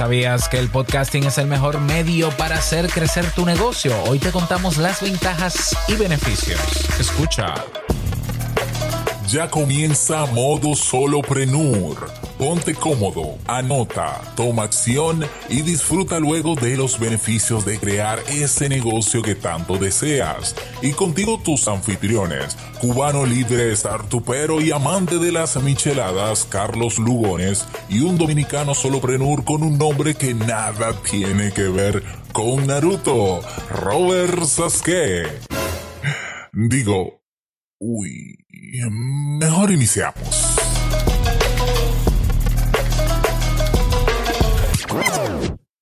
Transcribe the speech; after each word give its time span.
¿Sabías 0.00 0.48
que 0.48 0.58
el 0.58 0.70
podcasting 0.70 1.24
es 1.24 1.36
el 1.36 1.46
mejor 1.46 1.78
medio 1.78 2.30
para 2.30 2.56
hacer 2.56 2.88
crecer 2.88 3.30
tu 3.32 3.44
negocio? 3.44 3.92
Hoy 4.04 4.18
te 4.18 4.30
contamos 4.30 4.78
las 4.78 5.02
ventajas 5.02 5.76
y 5.88 5.94
beneficios. 5.94 6.58
Escucha. 6.98 7.52
Ya 9.28 9.50
comienza 9.50 10.24
modo 10.24 10.74
soloprenur. 10.74 12.29
Ponte 12.40 12.74
cómodo, 12.74 13.36
anota, 13.46 14.18
toma 14.34 14.62
acción 14.62 15.26
y 15.50 15.60
disfruta 15.60 16.18
luego 16.18 16.54
de 16.54 16.74
los 16.74 16.98
beneficios 16.98 17.66
de 17.66 17.78
crear 17.78 18.18
ese 18.30 18.70
negocio 18.70 19.20
que 19.20 19.34
tanto 19.34 19.76
deseas. 19.76 20.56
Y 20.80 20.92
contigo 20.92 21.38
tus 21.44 21.68
anfitriones, 21.68 22.56
cubano 22.80 23.26
libre, 23.26 23.76
startupero 23.76 24.62
y 24.62 24.72
amante 24.72 25.18
de 25.18 25.32
las 25.32 25.62
micheladas, 25.62 26.46
Carlos 26.48 26.98
Lugones, 26.98 27.68
y 27.90 28.00
un 28.00 28.16
dominicano 28.16 28.72
soloprenur 28.72 29.44
con 29.44 29.62
un 29.62 29.76
nombre 29.76 30.14
que 30.14 30.32
nada 30.32 30.94
tiene 31.02 31.52
que 31.52 31.64
ver 31.64 32.02
con 32.32 32.66
Naruto, 32.66 33.42
Robert 33.68 34.44
Sasuke. 34.44 35.26
Digo, 36.54 37.20
Uy, 37.78 38.38
mejor 39.38 39.70
iniciamos. 39.70 40.49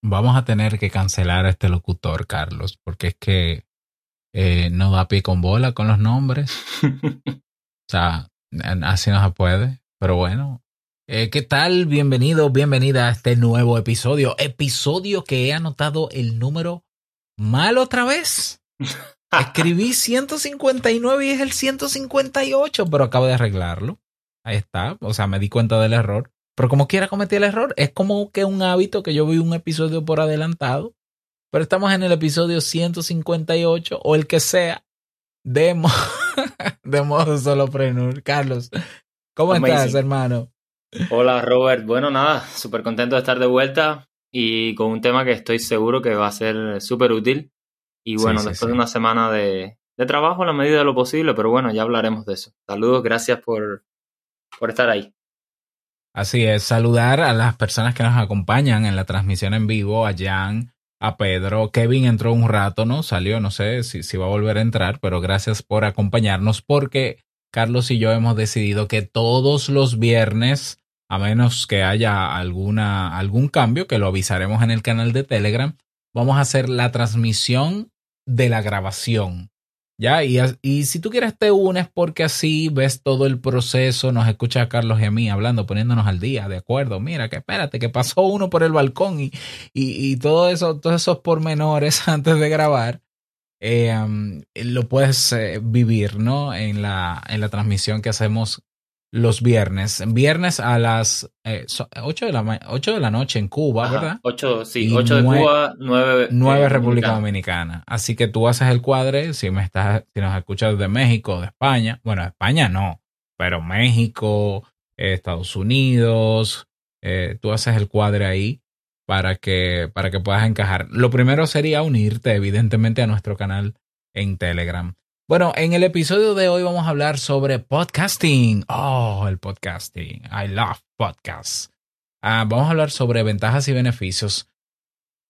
Vamos 0.03 0.37
a 0.37 0.45
tener 0.45 0.79
que 0.79 0.91
cancelar 0.91 1.47
a 1.47 1.51
este 1.51 1.69
locutor, 1.69 2.27
Carlos, 2.27 2.79
porque 2.83 3.09
es 3.09 3.15
que 3.15 3.67
eh, 4.35 4.71
no 4.71 4.91
da 4.91 5.09
pie 5.09 5.23
con 5.23 5.41
bola 5.41 5.73
con 5.73 5.89
los 5.89 5.99
nombres. 5.99 6.65
o 7.27 7.89
sea, 7.91 8.29
así 8.83 9.11
no 9.11 9.25
se 9.25 9.31
puede. 9.33 9.81
Pero 10.01 10.17
bueno, 10.17 10.63
eh, 11.09 11.31
¿qué 11.31 11.43
tal? 11.43 11.87
Bienvenido, 11.87 12.51
bienvenida 12.51 13.09
a 13.09 13.11
este 13.11 13.37
nuevo 13.37 13.77
episodio. 13.79 14.37
Episodio 14.39 15.25
que 15.25 15.49
he 15.49 15.53
anotado 15.53 16.09
el 16.11 16.39
número 16.39 16.85
mal 17.37 17.79
otra 17.79 18.05
vez. 18.05 18.63
Escribí 19.31 19.93
159 19.93 21.27
y 21.27 21.31
es 21.31 21.41
el 21.41 21.53
158, 21.53 22.87
pero 22.87 23.05
acabo 23.05 23.27
de 23.27 23.35
arreglarlo. 23.35 24.01
Ahí 24.45 24.57
está. 24.57 24.97
O 25.01 25.13
sea, 25.13 25.27
me 25.27 25.39
di 25.39 25.49
cuenta 25.49 25.81
del 25.81 25.93
error. 25.93 26.33
Pero 26.59 26.69
como 26.69 26.89
quiera 26.89 27.07
cometí 27.07 27.37
el 27.37 27.45
error. 27.45 27.73
Es 27.77 27.93
como 27.93 28.33
que 28.33 28.45
un 28.45 28.63
hábito 28.63 29.05
que 29.05 29.15
yo 29.15 29.25
vi 29.29 29.39
un 29.39 29.55
episodio 29.55 30.05
por 30.05 30.19
adelantado. 30.19 30.93
Pero 31.53 31.63
estamos 31.63 31.93
en 31.93 32.03
el 32.03 32.11
episodio 32.11 32.61
158 32.61 34.01
o 34.03 34.17
el 34.17 34.27
que 34.27 34.41
sea 34.41 34.85
de, 35.45 35.75
mo 35.75 35.89
de 36.83 37.03
modo 37.03 37.39
soloprenur. 37.39 38.25
Carlos, 38.25 38.71
¿cómo 39.37 39.55
estás, 39.55 39.95
hermano? 39.95 40.51
Hola, 41.11 41.43
Robert. 41.43 41.87
Bueno, 41.87 42.11
nada, 42.11 42.41
súper 42.41 42.83
contento 42.83 43.15
de 43.15 43.21
estar 43.21 43.39
de 43.39 43.47
vuelta 43.47 44.09
y 44.33 44.75
con 44.75 44.89
un 44.89 45.01
tema 45.01 45.25
que 45.25 45.31
estoy 45.31 45.61
seguro 45.61 46.03
que 46.03 46.17
va 46.17 46.27
a 46.27 46.33
ser 46.33 46.83
súper 46.83 47.13
útil 47.13 47.53
y 48.05 48.17
bueno, 48.17 48.43
después 48.43 48.67
de 48.67 48.75
una 48.75 48.89
semana 48.89 49.31
de, 49.31 49.79
trabajo 50.09 50.43
a 50.43 50.47
la 50.47 50.53
medida 50.53 50.79
de 50.79 50.85
lo 50.85 50.97
posible, 50.97 51.35
pero 51.35 51.51
bueno, 51.51 51.73
ya 51.73 51.83
hablaremos 51.83 52.27
de 52.27 52.35
eso. 52.35 52.51
Saludos, 52.67 53.05
gracias 53.05 53.41
por, 53.43 53.85
por 54.59 54.71
estar 54.71 54.91
ahí. 54.91 55.15
Así 56.15 56.45
es, 56.45 56.63
saludar 56.63 57.21
a 57.21 57.33
las 57.33 57.57
personas 57.57 57.95
que 57.95 58.03
nos 58.03 58.17
acompañan 58.17 58.85
en 58.87 58.97
la 58.97 59.05
transmisión 59.05 59.55
en 59.55 59.67
vivo, 59.67 60.07
a 60.07 60.15
Jan, 60.17 60.73
a 61.01 61.17
Pedro. 61.17 61.71
Kevin 61.71 62.07
entró 62.07 62.33
un 62.33 62.49
rato, 62.49 62.85
¿no? 62.85 63.03
Salió, 63.03 63.41
no 63.41 63.51
sé 63.51 63.83
si, 63.85 64.03
si 64.03 64.17
va 64.17 64.27
a 64.27 64.31
volver 64.31 64.59
a 64.59 64.63
entrar, 64.63 64.99
pero 65.01 65.21
gracias 65.21 65.63
por 65.63 65.85
acompañarnos 65.85 66.63
porque 66.63 67.19
Carlos 67.53 67.91
y 67.91 67.99
yo 67.99 68.13
hemos 68.13 68.37
decidido 68.37 68.89
que 68.89 69.03
todos 69.03 69.69
los 69.69 69.99
viernes, 69.99 70.81
a 71.09 71.19
menos 71.19 71.67
que 71.67 71.83
haya 71.83 72.37
alguna, 72.37 73.17
algún 73.17 73.49
cambio, 73.49 73.87
que 73.87 73.99
lo 73.99 74.09
avisaremos 74.09 74.63
en 74.63 74.71
el 74.71 74.83
canal 74.83 75.13
de 75.13 75.25
Telegram, 75.25 75.77
vamos 76.15 76.37
a 76.37 76.41
hacer 76.41 76.69
la 76.69 76.93
transmisión 76.93 77.91
de 78.27 78.49
la 78.49 78.61
grabación. 78.61 79.51
¿Ya? 80.01 80.23
Y, 80.23 80.39
y, 80.63 80.85
si 80.85 81.01
tú 81.01 81.11
quieres 81.11 81.37
te 81.37 81.51
unes 81.51 81.89
porque 81.93 82.23
así 82.23 82.69
ves 82.73 83.03
todo 83.03 83.27
el 83.27 83.41
proceso, 83.41 84.13
nos 84.13 84.29
escucha 84.29 84.63
a 84.63 84.69
Carlos 84.69 85.01
y 85.01 85.05
a 85.05 85.11
mí 85.11 85.29
hablando, 85.29 85.67
poniéndonos 85.67 86.07
al 86.07 86.21
día, 86.21 86.49
de 86.49 86.57
acuerdo, 86.57 87.01
mira, 87.01 87.29
que 87.29 87.37
espérate, 87.39 87.81
que 87.81 87.89
pasó 87.89 88.23
uno 88.23 88.49
por 88.49 88.63
el 88.63 88.71
balcón 88.71 89.19
y, 89.19 89.33
y, 89.75 90.17
todo 90.19 90.51
eso, 90.51 90.79
todos 90.79 91.03
esos 91.03 91.19
pormenores 91.19 92.07
antes 92.09 92.39
de 92.39 92.49
grabar, 92.49 93.03
eh, 93.61 93.93
um, 93.99 94.43
lo 94.55 94.89
puedes 94.89 95.33
eh, 95.33 95.61
vivir, 95.61 96.19
¿no? 96.21 96.55
En 96.55 96.81
la, 96.81 97.21
en 97.29 97.41
la 97.41 97.49
transmisión 97.49 98.01
que 98.01 98.11
hacemos 98.11 98.63
los 99.11 99.43
viernes. 99.43 100.03
Viernes 100.09 100.61
a 100.61 100.79
las 100.79 101.31
eh, 101.45 101.67
8, 102.03 102.27
de 102.27 102.33
la, 102.33 102.61
8 102.69 102.95
de 102.95 103.01
la 103.01 103.11
noche 103.11 103.39
en 103.39 103.49
Cuba, 103.49 103.91
¿verdad? 103.91 104.21
8, 104.23 104.65
sí, 104.65 104.93
8 104.95 105.17
de 105.17 105.23
Cuba, 105.25 105.75
9, 105.79 106.29
9 106.31 106.69
República 106.69 107.13
Dominicana. 107.13 107.85
Así 107.87 108.17
que 108.17 108.29
tú 108.29 108.49
haces 108.49 108.69
el 108.69 108.83
cuadre, 108.83 109.35
si, 109.35 109.51
me 109.51 109.63
estás, 109.63 110.05
si 110.15 110.21
nos 110.21 110.37
escuchas 110.37 110.79
de 110.79 110.89
México, 110.89 111.41
de 111.41 111.47
España, 111.47 112.01
bueno, 112.05 112.25
España 112.25 112.69
no, 112.69 113.01
pero 113.37 113.63
México, 113.63 114.65
Estados 114.97 115.57
Unidos, 115.57 116.69
eh, 117.03 117.39
tú 117.41 117.53
haces 117.53 117.77
el 117.77 117.89
cuadre 117.89 118.27
ahí 118.27 118.61
para 119.07 119.37
que, 119.37 119.91
para 119.93 120.11
que 120.11 120.21
puedas 120.21 120.47
encajar. 120.47 120.89
Lo 120.91 121.09
primero 121.09 121.47
sería 121.47 121.83
unirte, 121.83 122.35
evidentemente, 122.35 123.01
a 123.01 123.07
nuestro 123.07 123.37
canal 123.37 123.75
en 124.13 124.37
Telegram. 124.37 124.97
Bueno, 125.29 125.53
en 125.57 125.75
el 125.75 125.85
episodio 125.85 126.35
de 126.35 126.49
hoy 126.49 126.63
vamos 126.63 126.87
a 126.87 126.89
hablar 126.89 127.19
sobre 127.19 127.59
podcasting. 127.59 128.65
Oh, 128.67 129.27
el 129.29 129.37
podcasting. 129.37 130.23
I 130.33 130.49
love 130.49 130.81
podcasts. 130.97 131.71
Ah, 132.23 132.47
vamos 132.49 132.69
a 132.69 132.71
hablar 132.71 132.91
sobre 132.91 133.23
ventajas 133.23 133.69
y 133.69 133.75
beneficios 133.75 134.49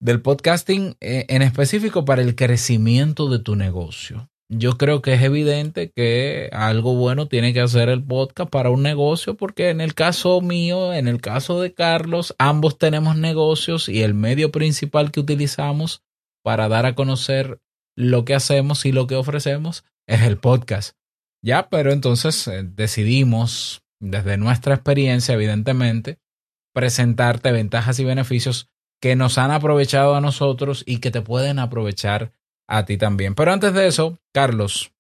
del 0.01 0.23
podcasting 0.23 0.95
eh, 1.01 1.27
en 1.29 1.43
específico 1.43 2.05
para 2.05 2.23
el 2.23 2.37
crecimiento 2.37 3.29
de 3.29 3.41
tu 3.41 3.57
negocio. 3.57 4.31
Yo 4.49 4.79
creo 4.79 5.03
que 5.03 5.15
es 5.15 5.23
evidente 5.23 5.91
que 5.91 6.49
algo 6.53 6.95
bueno 6.95 7.27
tiene 7.27 7.53
que 7.53 7.61
hacer 7.61 7.89
el 7.89 8.05
podcast 8.05 8.51
para 8.51 8.71
un 8.71 8.85
negocio 8.85 9.37
porque 9.37 9.71
en 9.71 9.81
el 9.81 9.95
caso 9.95 10.41
mío, 10.41 10.95
en 10.95 11.09
el 11.09 11.21
caso 11.21 11.61
de 11.61 11.75
Carlos, 11.75 12.37
ambos 12.39 12.79
tenemos 12.79 13.17
negocios 13.17 13.89
y 13.89 14.05
el 14.05 14.15
medio 14.15 14.53
principal 14.53 15.11
que 15.11 15.19
utilizamos 15.19 16.05
para 16.45 16.69
dar 16.69 16.87
a 16.87 16.95
conocer 16.95 17.59
lo 17.99 18.25
que 18.25 18.37
hacemos 18.37 18.87
y 18.87 18.93
lo 18.93 19.09
que 19.09 19.17
ofrecemos 19.17 19.85
es 20.07 20.23
el 20.23 20.39
podcast. 20.39 20.97
Ya, 21.43 21.69
pero 21.69 21.91
entonces 21.91 22.47
eh, 22.47 22.63
decidimos, 22.63 23.83
desde 24.01 24.37
nuestra 24.37 24.75
experiencia, 24.75 25.35
evidentemente, 25.35 26.21
presentarte 26.73 27.51
ventajas 27.51 27.99
y 27.99 28.05
beneficios 28.05 28.71
que 29.01 29.17
nos 29.17 29.37
han 29.37 29.51
aprovechado 29.51 30.15
a 30.15 30.21
nosotros 30.21 30.85
y 30.87 30.99
que 30.99 31.11
te 31.11 31.23
pueden 31.23 31.59
aprovechar 31.59 32.33
a 32.69 32.85
ti 32.85 32.99
también. 32.99 33.35
Pero 33.35 33.53
antes 33.53 33.75
de 33.75 33.89
eso, 33.89 34.21
Carlos, 34.33 34.93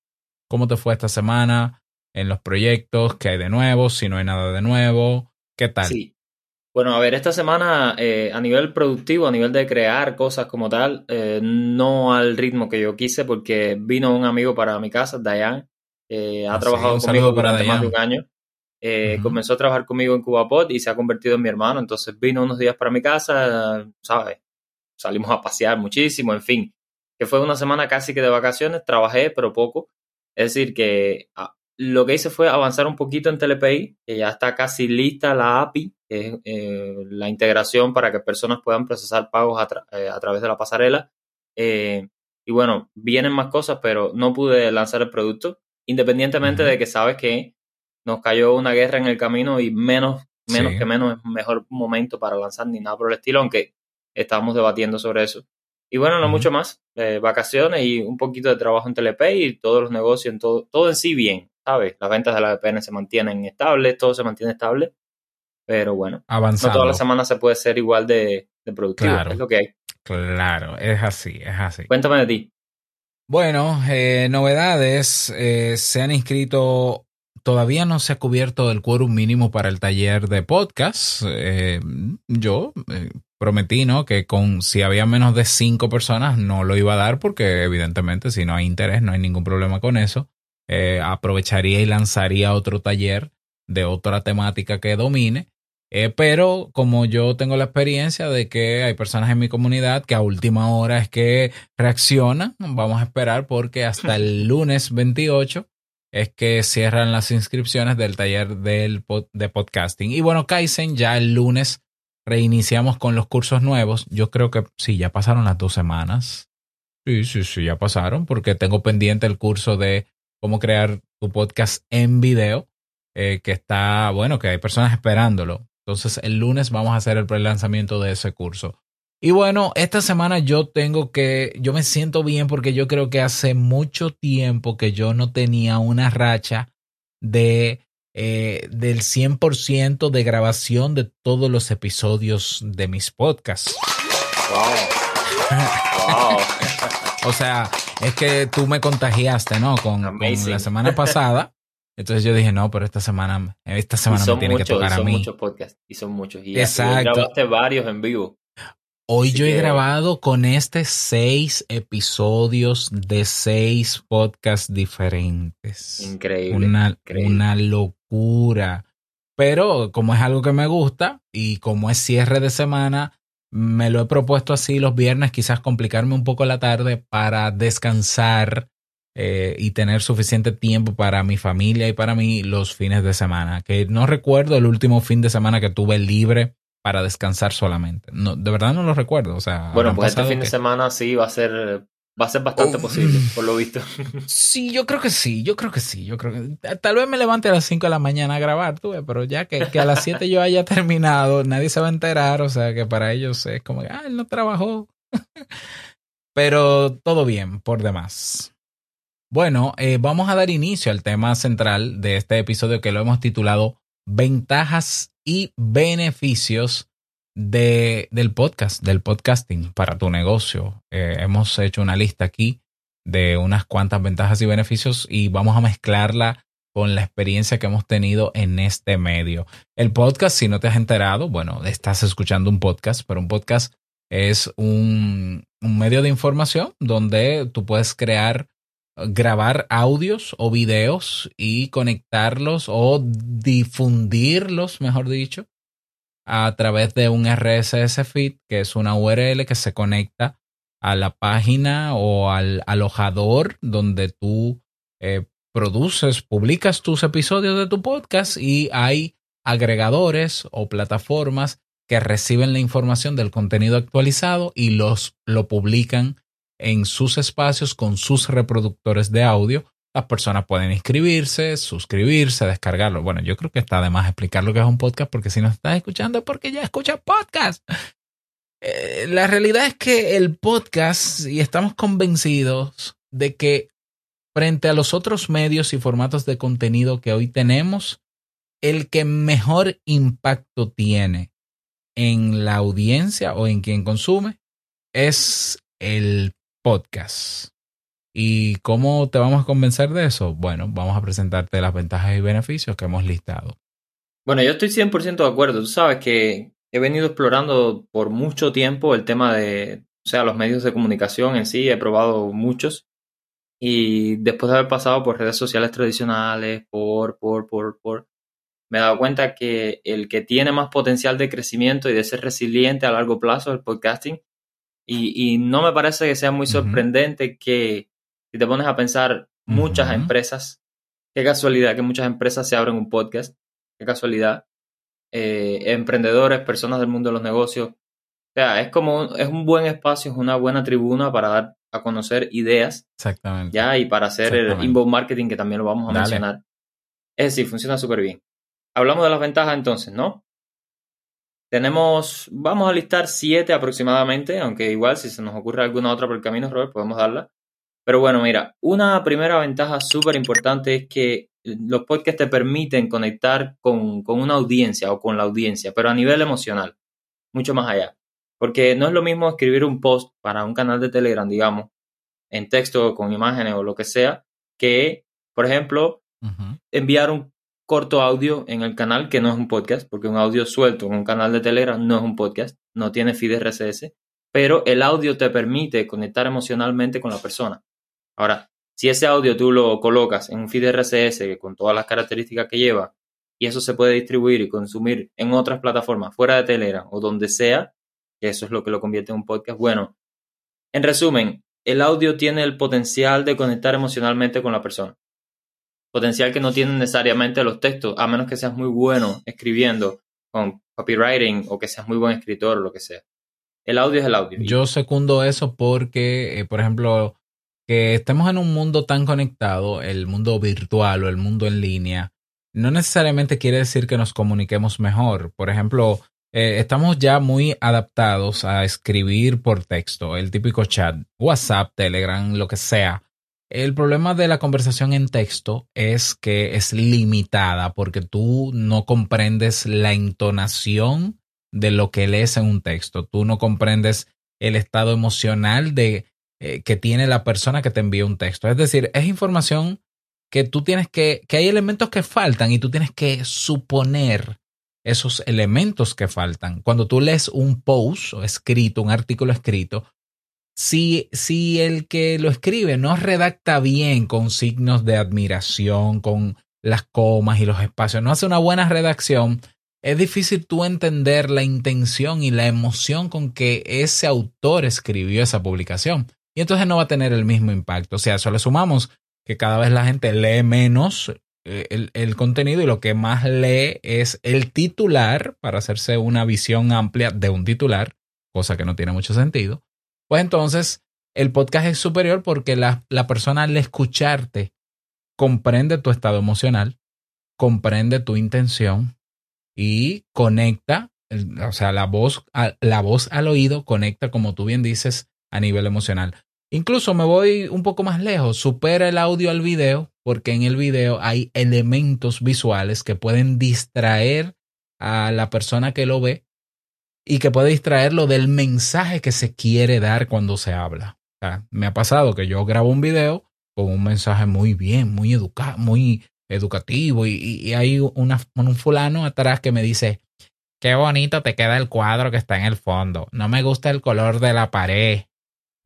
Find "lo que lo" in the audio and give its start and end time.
398.50-398.80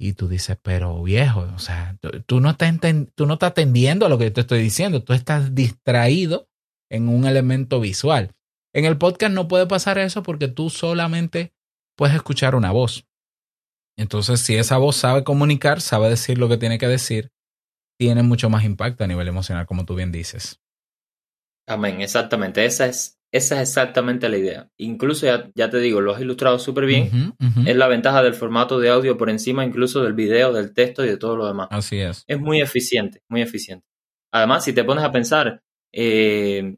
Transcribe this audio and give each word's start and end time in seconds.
y 0.02 0.14
tú 0.14 0.26
dices, 0.26 0.58
pero 0.60 1.00
viejo, 1.00 1.48
o 1.54 1.60
sea, 1.60 1.96
tú 2.26 2.40
no, 2.40 2.50
estás 2.50 2.74
tú 3.14 3.24
no 3.24 3.34
estás 3.34 3.50
atendiendo 3.52 4.04
a 4.04 4.08
lo 4.08 4.18
que 4.18 4.24
yo 4.24 4.32
te 4.32 4.40
estoy 4.40 4.60
diciendo, 4.60 5.04
tú 5.04 5.12
estás 5.12 5.54
distraído 5.54 6.48
en 6.90 7.08
un 7.08 7.24
elemento 7.24 7.78
visual. 7.78 8.34
En 8.74 8.84
el 8.84 8.98
podcast 8.98 9.32
no 9.32 9.46
puede 9.46 9.68
pasar 9.68 9.98
eso 9.98 10.24
porque 10.24 10.48
tú 10.48 10.70
solamente 10.70 11.54
puedes 11.96 12.16
escuchar 12.16 12.56
una 12.56 12.72
voz. 12.72 13.06
Entonces, 13.96 14.40
si 14.40 14.56
esa 14.56 14.76
voz 14.76 14.96
sabe 14.96 15.22
comunicar, 15.22 15.80
sabe 15.80 16.08
decir 16.08 16.36
lo 16.36 16.48
que 16.48 16.56
tiene 16.56 16.78
que 16.78 16.88
decir, 16.88 17.30
tiene 17.96 18.24
mucho 18.24 18.50
más 18.50 18.64
impacto 18.64 19.04
a 19.04 19.06
nivel 19.06 19.28
emocional, 19.28 19.66
como 19.66 19.84
tú 19.84 19.94
bien 19.94 20.10
dices. 20.10 20.60
Amén, 21.68 22.00
exactamente. 22.00 22.64
Esa 22.64 22.86
es 22.86 23.20
esa 23.32 23.56
es 23.62 23.70
exactamente 23.70 24.28
la 24.28 24.36
idea. 24.36 24.68
Incluso 24.76 25.26
ya, 25.54 25.70
te 25.70 25.78
digo, 25.78 26.02
lo 26.02 26.14
has 26.14 26.20
ilustrado 26.20 26.58
súper 26.58 26.84
bien. 26.84 27.34
Es 27.66 27.76
la 27.76 27.88
ventaja 27.88 28.22
del 28.22 28.34
formato 28.34 28.78
de 28.78 28.90
audio 28.90 29.16
por 29.16 29.30
encima 29.30 29.64
incluso 29.64 30.02
del 30.02 30.12
video, 30.12 30.52
del 30.52 30.74
texto 30.74 31.02
y 31.02 31.08
de 31.08 31.16
todo 31.16 31.36
lo 31.36 31.46
demás. 31.46 31.68
Así 31.70 31.98
es. 31.98 32.24
Es 32.26 32.38
muy 32.38 32.60
eficiente, 32.60 33.22
muy 33.28 33.40
eficiente. 33.40 33.86
Además, 34.32 34.64
si 34.64 34.74
te 34.74 34.84
pones 34.84 35.02
a 35.02 35.12
pensar, 35.12 35.62
eh, 35.92 36.76